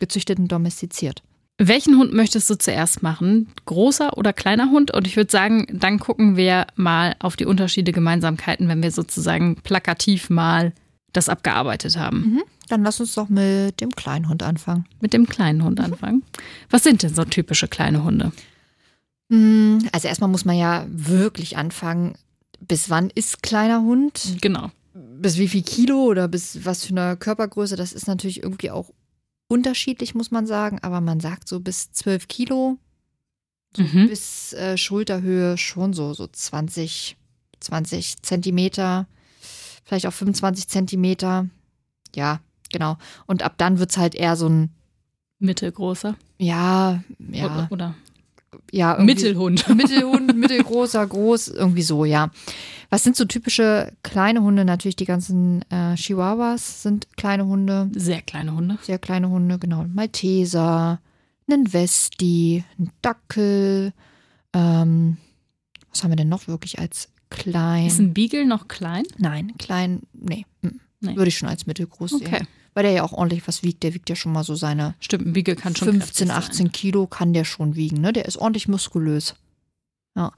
gezüchtet 0.00 0.38
und 0.38 0.50
domestiziert. 0.50 1.22
Welchen 1.58 1.98
Hund 1.98 2.12
möchtest 2.12 2.50
du 2.50 2.56
zuerst 2.58 3.02
machen? 3.02 3.48
Großer 3.64 4.18
oder 4.18 4.32
kleiner 4.32 4.70
Hund? 4.70 4.90
Und 4.92 5.06
ich 5.06 5.16
würde 5.16 5.30
sagen, 5.30 5.66
dann 5.72 6.00
gucken 6.00 6.36
wir 6.36 6.66
mal 6.74 7.14
auf 7.20 7.36
die 7.36 7.46
Unterschiede, 7.46 7.92
Gemeinsamkeiten, 7.92 8.66
wenn 8.68 8.82
wir 8.82 8.90
sozusagen 8.90 9.54
plakativ 9.56 10.30
mal 10.30 10.72
das 11.12 11.28
abgearbeitet 11.28 11.96
haben. 11.96 12.18
Mhm. 12.34 12.42
Dann 12.68 12.82
lass 12.82 12.98
uns 12.98 13.14
doch 13.14 13.28
mit 13.28 13.80
dem 13.80 13.92
kleinen 13.92 14.28
Hund 14.28 14.42
anfangen. 14.42 14.86
Mit 15.00 15.12
dem 15.12 15.28
kleinen 15.28 15.62
Hund 15.62 15.78
anfangen. 15.78 16.24
Was 16.70 16.82
sind 16.82 17.04
denn 17.04 17.14
so 17.14 17.24
typische 17.24 17.68
kleine 17.68 18.02
Hunde? 18.02 18.32
Hm, 19.30 19.88
Also 19.92 20.08
erstmal 20.08 20.30
muss 20.30 20.44
man 20.44 20.56
ja 20.56 20.86
wirklich 20.88 21.56
anfangen, 21.56 22.14
bis 22.60 22.90
wann 22.90 23.10
ist 23.14 23.42
kleiner 23.44 23.82
Hund? 23.82 24.38
Genau. 24.40 24.70
Bis 24.92 25.38
wie 25.38 25.48
viel 25.48 25.62
Kilo 25.62 26.02
oder 26.04 26.26
bis 26.26 26.64
was 26.64 26.84
für 26.84 26.96
eine 26.96 27.16
Körpergröße? 27.16 27.76
Das 27.76 27.92
ist 27.92 28.08
natürlich 28.08 28.42
irgendwie 28.42 28.70
auch 28.70 28.90
unterschiedlich, 29.48 30.14
muss 30.14 30.30
man 30.30 30.46
sagen. 30.46 30.78
Aber 30.82 31.00
man 31.00 31.20
sagt 31.20 31.48
so 31.48 31.60
bis 31.60 31.92
12 31.92 32.28
Kilo, 32.28 32.78
Mhm. 33.76 34.08
bis 34.08 34.52
äh, 34.52 34.76
Schulterhöhe 34.78 35.58
schon 35.58 35.92
so, 35.94 36.14
so 36.14 36.28
20, 36.28 37.16
20 37.58 38.22
Zentimeter, 38.22 39.08
vielleicht 39.84 40.06
auch 40.06 40.12
25 40.12 40.68
Zentimeter. 40.68 41.48
Ja, 42.14 42.38
genau. 42.70 42.96
Und 43.26 43.42
ab 43.42 43.54
dann 43.58 43.80
wird 43.80 43.90
es 43.90 43.96
halt 43.96 44.14
eher 44.14 44.36
so 44.36 44.48
ein, 44.48 44.70
Mittelgroßer. 45.40 46.14
ja, 46.38 47.02
ja, 47.18 47.44
Oder, 47.46 47.68
oder 47.72 47.94
ja. 48.70 48.96
Mittelhund. 49.00 49.68
Mittelhund, 49.74 50.36
mittelgroßer, 50.36 51.06
groß, 51.06 51.48
irgendwie 51.48 51.82
so, 51.82 52.04
ja. 52.04 52.30
Was 52.90 53.02
sind 53.02 53.16
so 53.16 53.24
typische 53.24 53.92
kleine 54.02 54.42
Hunde? 54.42 54.64
Natürlich 54.64 54.96
die 54.96 55.04
ganzen 55.04 55.62
äh, 55.70 55.94
Chihuahuas 55.96 56.82
sind 56.82 57.08
kleine 57.16 57.46
Hunde, 57.46 57.90
Sehr 57.94 58.22
kleine 58.22 58.54
Hunde. 58.54 58.78
sehr 58.82 58.98
kleine 58.98 59.28
Hunde, 59.30 59.58
genau. 59.58 59.84
Malteser, 59.92 61.00
einen 61.50 61.72
Westi, 61.72 62.64
ein 62.78 62.90
Dackel. 63.02 63.92
Ähm, 64.52 65.16
was 65.90 66.04
haben 66.04 66.10
wir 66.12 66.16
denn 66.16 66.28
noch 66.28 66.46
wirklich 66.46 66.78
als 66.78 67.08
klein? 67.30 67.86
Ist 67.86 67.98
ein 67.98 68.14
Beagle 68.14 68.46
noch 68.46 68.68
klein? 68.68 69.04
Nein, 69.18 69.52
klein, 69.58 70.02
nee. 70.12 70.46
Nee. 71.00 71.16
Würde 71.16 71.28
ich 71.28 71.36
schon 71.38 71.48
als 71.48 71.66
mittelgroß 71.66 72.14
Okay. 72.14 72.24
sehen. 72.38 72.48
Weil 72.74 72.82
der 72.82 72.92
ja 72.92 73.02
auch 73.04 73.12
ordentlich 73.12 73.46
was 73.46 73.62
wiegt. 73.62 73.82
Der 73.82 73.94
wiegt 73.94 74.10
ja 74.10 74.16
schon 74.16 74.32
mal 74.32 74.44
so 74.44 74.54
seine 74.54 74.94
Stimmt, 75.00 75.26
ein 75.26 75.32
Beagle 75.32 75.56
kann 75.56 75.76
schon 75.76 75.88
15, 75.88 76.28
kräftig 76.28 76.50
18 76.50 76.72
Kilo 76.72 77.06
kann 77.06 77.32
der 77.32 77.44
schon 77.44 77.76
wiegen, 77.76 78.00
ne? 78.00 78.12
Der 78.12 78.26
ist 78.26 78.36
ordentlich 78.36 78.68
muskulös. 78.68 79.34
Ja. 80.16 80.32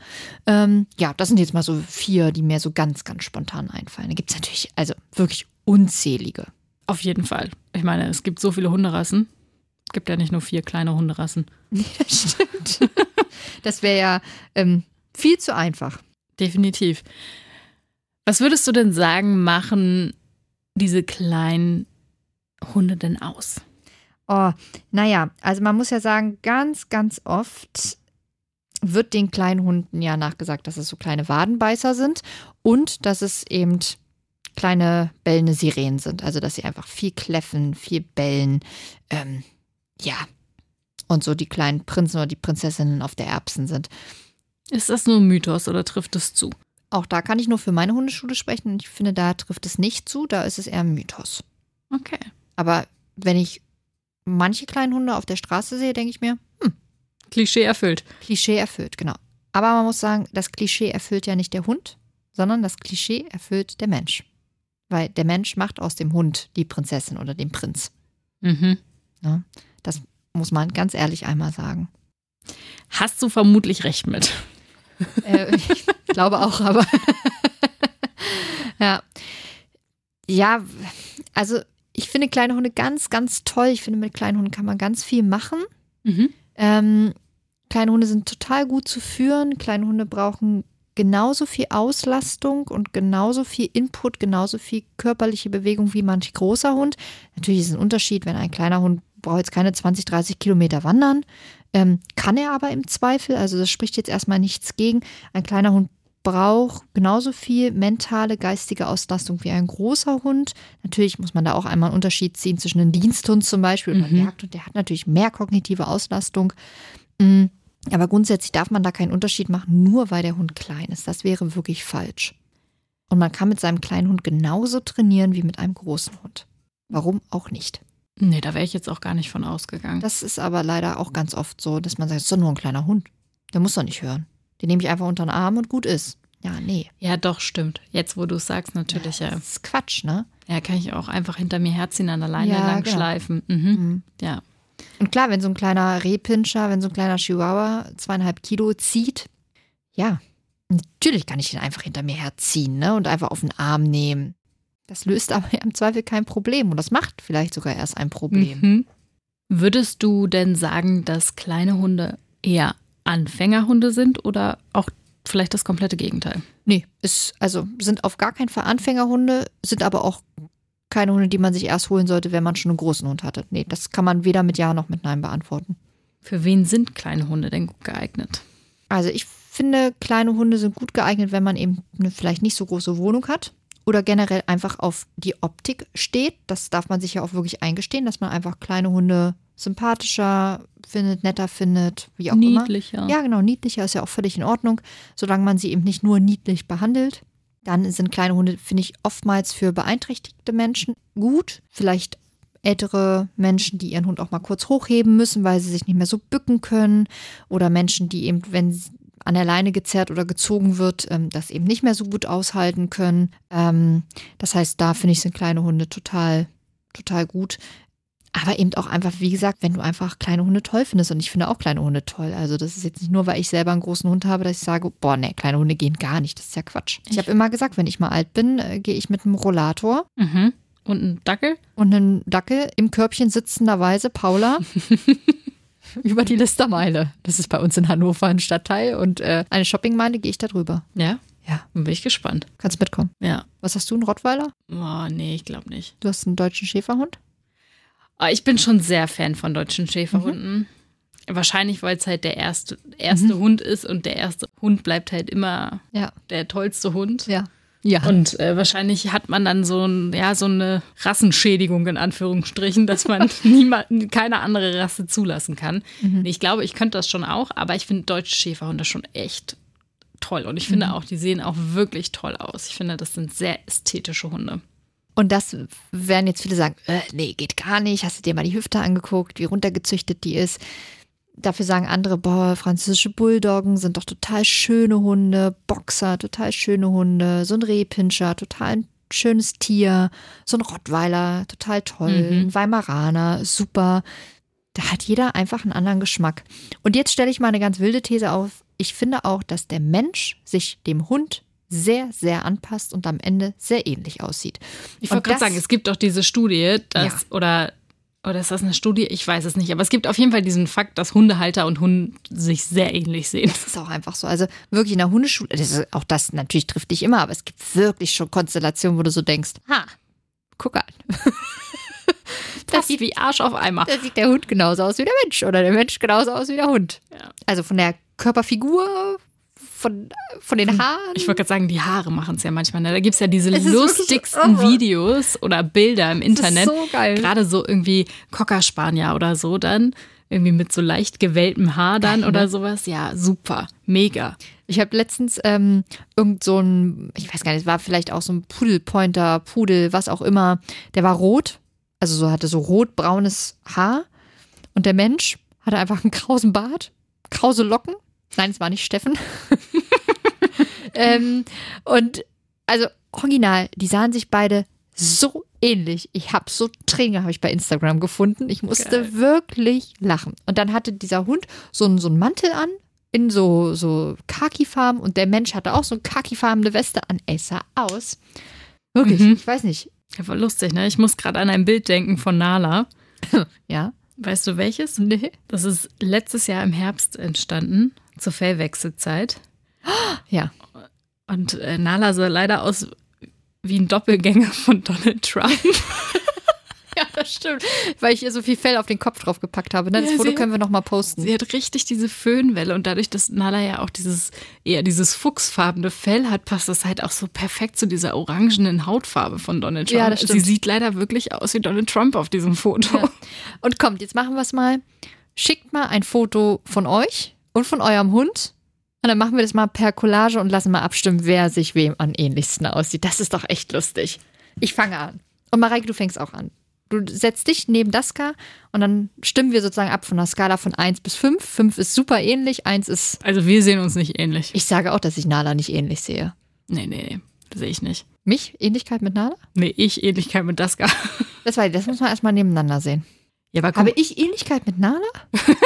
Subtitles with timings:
[0.46, 4.08] Ähm, ja, das sind jetzt mal so vier, die mir so ganz, ganz spontan einfallen.
[4.08, 6.42] Da gibt es natürlich, also wirklich unzählige.
[6.42, 6.52] Sein.
[6.86, 7.50] Auf jeden Fall.
[7.72, 9.28] Ich meine, es gibt so viele Hunderassen.
[9.86, 11.46] Es gibt ja nicht nur vier kleine Hunderassen.
[12.06, 12.90] Stimmt.
[13.62, 14.20] das wäre ja
[14.54, 16.00] ähm, viel zu einfach.
[16.38, 17.02] Definitiv.
[18.24, 20.14] Was würdest du denn sagen, machen
[20.74, 21.86] diese kleinen
[22.74, 23.60] Hunde denn aus?
[24.28, 24.52] Oh,
[24.90, 27.98] naja, also man muss ja sagen, ganz, ganz oft
[28.82, 32.22] wird den kleinen Hunden ja nachgesagt, dass es so kleine Wadenbeißer sind
[32.62, 33.78] und dass es eben
[34.56, 36.24] kleine bellende Sirenen sind.
[36.24, 38.60] Also dass sie einfach viel kläffen, viel bellen.
[39.10, 39.44] Ähm,
[40.00, 40.16] ja.
[41.08, 43.88] Und so die kleinen Prinzen oder die Prinzessinnen auf der Erbsen sind.
[44.70, 46.50] Ist das nur ein Mythos oder trifft es zu?
[46.90, 49.78] Auch da kann ich nur für meine Hundeschule sprechen und ich finde, da trifft es
[49.78, 51.44] nicht zu, da ist es eher ein Mythos.
[51.92, 52.18] Okay.
[52.56, 52.86] Aber
[53.16, 53.62] wenn ich
[54.24, 56.38] manche kleinen Hunde auf der Straße sehe, denke ich mir,
[57.30, 58.04] Klischee erfüllt.
[58.20, 59.14] Klischee erfüllt, genau.
[59.52, 61.98] Aber man muss sagen, das Klischee erfüllt ja nicht der Hund,
[62.32, 64.24] sondern das Klischee erfüllt der Mensch.
[64.88, 67.90] Weil der Mensch macht aus dem Hund die Prinzessin oder den Prinz.
[68.40, 68.78] Mhm.
[69.82, 71.88] Das muss man ganz ehrlich einmal sagen.
[72.90, 74.32] Hast du vermutlich recht mit.
[75.24, 76.86] Äh, ich glaube auch, aber.
[78.78, 79.02] ja.
[80.28, 80.64] Ja,
[81.34, 81.60] also
[81.96, 83.68] ich finde kleine Hunde ganz, ganz toll.
[83.68, 85.58] Ich finde, mit kleinen Hunden kann man ganz viel machen.
[86.04, 86.28] Mhm.
[86.54, 87.14] Ähm,
[87.70, 89.58] kleine Hunde sind total gut zu führen.
[89.58, 96.02] Kleine Hunde brauchen genauso viel Auslastung und genauso viel Input, genauso viel körperliche Bewegung wie
[96.02, 96.96] manch großer Hund.
[97.34, 100.84] Natürlich ist es ein Unterschied, wenn ein kleiner Hund braucht jetzt keine 20, 30 Kilometer
[100.84, 101.24] wandern,
[101.72, 103.36] ähm, kann er aber im Zweifel.
[103.36, 105.00] Also das spricht jetzt erstmal nichts gegen.
[105.32, 105.90] Ein kleiner Hund
[106.26, 110.54] braucht genauso viel mentale, geistige Auslastung wie ein großer Hund.
[110.82, 114.02] Natürlich muss man da auch einmal einen Unterschied ziehen zwischen einem Diensthund zum Beispiel und
[114.02, 114.24] einem Mhm.
[114.24, 114.52] Jagdhund.
[114.52, 116.52] Der hat natürlich mehr kognitive Auslastung.
[117.20, 117.44] Mm,
[117.92, 121.06] Aber grundsätzlich darf man da keinen Unterschied machen, nur weil der Hund klein ist.
[121.06, 122.34] Das wäre wirklich falsch.
[123.08, 126.48] Und man kann mit seinem kleinen Hund genauso trainieren wie mit einem großen Hund.
[126.88, 127.82] Warum auch nicht?
[128.18, 130.00] Nee, da wäre ich jetzt auch gar nicht von ausgegangen.
[130.00, 132.48] Das ist aber leider auch ganz oft so, dass man sagt, es ist doch nur
[132.48, 133.06] ein kleiner Hund.
[133.54, 134.26] Der muss doch nicht hören.
[134.62, 136.18] Den nehme ich einfach unter den Arm und gut ist.
[136.42, 136.90] Ja, nee.
[137.00, 137.80] ja, doch, stimmt.
[137.90, 139.30] Jetzt, wo du es sagst, natürlich, ja.
[139.30, 140.26] Das ist Quatsch, ne?
[140.46, 142.96] Ja, kann ich auch einfach hinter mir herziehen, an der Leine Ja, lang genau.
[142.96, 143.42] schleifen.
[143.48, 143.56] Mhm.
[143.56, 144.02] Mhm.
[144.20, 144.42] Ja.
[145.00, 149.26] Und klar, wenn so ein kleiner Rehpinscher, wenn so ein kleiner Chihuahua zweieinhalb Kilo zieht,
[149.94, 150.20] ja,
[150.68, 154.34] natürlich kann ich den einfach hinter mir herziehen ne, und einfach auf den Arm nehmen.
[154.86, 158.60] Das löst aber im Zweifel kein Problem und das macht vielleicht sogar erst ein Problem.
[158.60, 158.86] Mhm.
[159.48, 164.88] Würdest du denn sagen, dass kleine Hunde eher Anfängerhunde sind oder auch
[165.24, 166.42] vielleicht das komplette Gegenteil?
[166.64, 170.22] Nee, ist, also sind auf gar keinen Fall Anfängerhunde, sind aber auch
[170.90, 173.44] keine Hunde, die man sich erst holen sollte, wenn man schon einen großen Hund hatte.
[173.50, 175.76] Nee, das kann man weder mit Ja noch mit Nein beantworten.
[176.20, 178.42] Für wen sind kleine Hunde denn gut geeignet?
[178.88, 182.66] Also ich finde, kleine Hunde sind gut geeignet, wenn man eben eine vielleicht nicht so
[182.66, 183.52] große Wohnung hat
[183.84, 186.34] oder generell einfach auf die Optik steht.
[186.46, 191.24] Das darf man sich ja auch wirklich eingestehen, dass man einfach kleine Hunde sympathischer findet,
[191.24, 192.60] netter findet, wie auch immer.
[192.60, 193.06] Niedlicher.
[193.08, 194.80] Ja, genau, niedlicher ist ja auch völlig in Ordnung,
[195.16, 197.22] solange man sie eben nicht nur niedlich behandelt.
[197.64, 201.62] Dann sind kleine Hunde, finde ich, oftmals für beeinträchtigte Menschen gut.
[201.68, 202.18] Vielleicht
[202.62, 206.06] ältere Menschen, die ihren Hund auch mal kurz hochheben müssen, weil sie sich nicht mehr
[206.06, 207.08] so bücken können.
[207.48, 208.90] Oder Menschen, die eben, wenn sie
[209.24, 212.90] an der Leine gezerrt oder gezogen wird, ähm, das eben nicht mehr so gut aushalten
[212.90, 213.30] können.
[213.50, 214.04] Ähm,
[214.38, 216.46] das heißt, da finde ich, sind kleine Hunde total,
[216.92, 217.58] total gut.
[218.42, 221.10] Aber eben auch einfach, wie gesagt, wenn du einfach kleine Hunde toll findest.
[221.10, 222.34] Und ich finde auch kleine Hunde toll.
[222.34, 224.58] Also das ist jetzt nicht nur, weil ich selber einen großen Hund habe, dass ich
[224.64, 226.38] sage, boah, nee, kleine Hunde gehen gar nicht.
[226.38, 226.98] Das ist ja Quatsch.
[227.06, 229.36] Ich, Ich- habe immer gesagt, wenn ich mal alt bin, äh, gehe ich mit einem
[229.36, 230.06] Rollator.
[230.16, 230.52] Mhm.
[230.84, 231.56] Und ein Dackel?
[231.74, 234.58] und einen Dackel im Körbchen sitzenderweise Paula
[236.02, 237.12] über die Listermeile.
[237.22, 240.46] Das ist bei uns in Hannover ein Stadtteil und äh, eine Shoppingmeile gehe ich da
[240.48, 240.84] drüber.
[240.94, 241.18] Ja.
[241.48, 241.60] Ja.
[241.74, 242.46] Dann bin ich gespannt.
[242.58, 243.10] Kannst mitkommen.
[243.20, 243.44] Ja.
[243.60, 244.52] Was hast du, einen Rottweiler?
[244.70, 245.96] Oh, nee, ich glaube nicht.
[246.00, 247.18] Du hast einen deutschen Schäferhund?
[248.18, 250.66] Aber ich bin schon sehr Fan von deutschen Schäferhunden.
[251.28, 255.28] Wahrscheinlich, weil es halt der erste, erste Hund ist und der erste Hund bleibt halt
[255.28, 256.12] immer Ja.
[256.30, 257.26] der tollste Hund.
[257.26, 257.44] Ja.
[257.82, 258.02] Ja.
[258.08, 263.06] Und äh, wahrscheinlich hat man dann so, ein, ja, so eine Rassenschädigung in Anführungsstrichen, dass
[263.06, 265.82] man niemanden, keine andere Rasse zulassen kann.
[266.00, 269.56] Nee, Ich glaube, ich könnte das schon auch, aber ich finde deutsche Schäferhunde schon echt
[270.20, 270.42] toll.
[270.42, 272.68] Und ich finde auch, die sehen auch wirklich toll aus.
[272.68, 274.60] Ich finde, das sind sehr ästhetische Hunde.
[275.16, 275.56] Und das
[275.92, 278.04] werden jetzt viele sagen, äh, nee, geht gar nicht.
[278.04, 280.60] Hast du dir mal die Hüfte angeguckt, wie runtergezüchtet die ist?
[281.34, 287.46] Dafür sagen andere, boah, französische Bulldoggen sind doch total schöne Hunde, Boxer, total schöne Hunde,
[287.46, 290.10] so ein Rehpinscher, total ein schönes Tier,
[290.44, 294.02] so ein Rottweiler, total toll, ein Weimaraner, super.
[294.74, 296.44] Da hat jeder einfach einen anderen Geschmack.
[296.82, 298.64] Und jetzt stelle ich mal eine ganz wilde These auf.
[298.76, 303.54] Ich finde auch, dass der Mensch sich dem Hund sehr, sehr anpasst und am Ende
[303.58, 304.58] sehr ähnlich aussieht.
[305.00, 307.18] Ich wollte gerade sagen, es gibt doch diese Studie, dass, Ja.
[307.30, 307.72] oder,
[308.24, 309.06] oder ist das eine Studie?
[309.06, 311.80] Ich weiß es nicht, aber es gibt auf jeden Fall diesen Fakt, dass Hundehalter und
[311.80, 313.48] Hund sich sehr ähnlich sehen.
[313.48, 314.26] Das ist auch einfach so.
[314.26, 317.44] Also wirklich in der Hundeschule, das ist, auch das natürlich trifft dich immer, aber es
[317.44, 319.84] gibt wirklich schon Konstellationen, wo du so denkst, ha,
[320.58, 320.82] guck an.
[322.66, 323.84] Das sieht wie Arsch auf Eimer.
[323.84, 326.56] Da sieht der Hund genauso aus wie der Mensch oder der Mensch genauso aus wie
[326.56, 327.00] der Hund.
[327.12, 327.30] Ja.
[327.46, 329.18] Also von der Körperfigur,
[329.76, 330.08] von,
[330.40, 331.12] von den Haaren.
[331.14, 332.82] Ich wollte gerade sagen, die Haare machen es ja manchmal.
[332.82, 332.92] Ne?
[332.92, 334.62] Da gibt es ja diese lustigsten oh.
[334.62, 336.64] Videos oder Bilder im Das ist Internet.
[336.64, 337.14] so geil.
[337.16, 339.94] Gerade so irgendwie Cocker Spanier oder so dann.
[340.28, 342.48] Irgendwie mit so leicht gewelltem Haar dann Geil, oder ne?
[342.48, 342.86] sowas.
[342.86, 343.68] Ja, super.
[343.84, 344.36] Mega.
[344.66, 345.84] Ich habe letztens ähm,
[346.16, 349.92] irgend so ein, ich weiß gar nicht, es war vielleicht auch so ein Pudelpointer, Pudel,
[349.92, 350.58] was auch immer.
[350.94, 351.60] Der war rot,
[352.00, 354.04] also so hatte so rot-braunes Haar.
[354.74, 356.92] Und der Mensch hatte einfach einen krausen Bart,
[357.30, 357.94] krause Locken.
[358.36, 359.18] Nein, es war nicht Steffen.
[360.94, 361.44] ähm,
[361.84, 362.24] und
[362.66, 364.64] also original, die sahen sich beide
[364.94, 366.08] so ähnlich.
[366.12, 368.48] Ich habe so Tränen habe ich bei Instagram gefunden.
[368.48, 369.12] Ich musste Geil.
[369.14, 370.34] wirklich lachen.
[370.46, 372.68] Und dann hatte dieser Hund so einen, so einen Mantel an
[373.12, 377.18] in so so Khaki-Farben und der Mensch hatte auch so eine khakifarbene Weste an.
[377.26, 378.18] Es sah aus.
[378.94, 379.32] Wirklich, Mhm.
[379.34, 379.90] ich weiß nicht.
[380.18, 380.86] Ja, war lustig, ne?
[380.86, 382.86] Ich muss gerade an ein Bild denken von Nala.
[383.68, 383.92] Ja?
[384.16, 384.98] Weißt du welches?
[384.98, 385.32] Nee.
[385.48, 389.40] Das ist letztes Jahr im Herbst entstanden, zur Fellwechselzeit.
[390.28, 390.52] Ja.
[391.28, 392.88] Und äh, Nala sah leider aus
[393.62, 395.52] wie ein Doppelgänger von Donald Trump.
[397.36, 397.62] Stimmt.
[398.00, 399.90] Weil ich ihr so viel Fell auf den Kopf drauf gepackt habe.
[399.90, 400.00] Ne?
[400.02, 401.22] Das Ja, Foto sie- können wir noch mal posten.
[401.22, 404.30] Sie hat richtig diese Föhnwelle und dadurch, dass Nala ja auch dieses
[404.64, 409.38] eher dieses fuchsfarbene Fell hat, passt das halt auch so perfekt zu dieser orangenen Hautfarbe
[409.38, 409.98] von Donald Trump.
[410.00, 410.46] Ja, das Sie stimmt.
[410.46, 412.96] sieht leider wirklich aus wie Donald Trump auf diesem Foto.
[412.98, 413.10] Ja.
[413.60, 414.78] Und kommt, jetzt machen wir es mal.
[415.36, 418.54] Schickt mal ein Foto von euch und von eurem Hund.
[419.04, 421.94] Und dann machen wir das mal per Collage und lassen mal abstimmen, wer sich wem
[421.98, 423.04] am ähnlichsten aussieht.
[423.04, 424.18] Das ist doch echt lustig.
[424.58, 425.20] Ich fange an.
[425.52, 426.50] Und Mareike, du fängst auch an.
[426.88, 428.32] Du setzt dich neben Daska
[428.70, 431.44] und dann stimmen wir sozusagen ab von einer Skala von 1 bis 5.
[431.44, 433.24] 5 ist super ähnlich, 1 ist.
[433.24, 434.50] Also wir sehen uns nicht ähnlich.
[434.54, 436.34] Ich sage auch, dass ich Nala nicht ähnlich sehe.
[436.68, 437.20] Nee, nee, nee.
[437.54, 438.06] Sehe ich nicht.
[438.24, 438.54] Mich?
[438.60, 439.36] Ähnlichkeit mit Nala?
[439.54, 440.86] Nee, ich Ähnlichkeit mit Daska.
[441.44, 443.04] Das, ich, das muss man erstmal nebeneinander sehen.
[443.52, 445.00] Ja, aber Habe ich Ähnlichkeit mit Nala?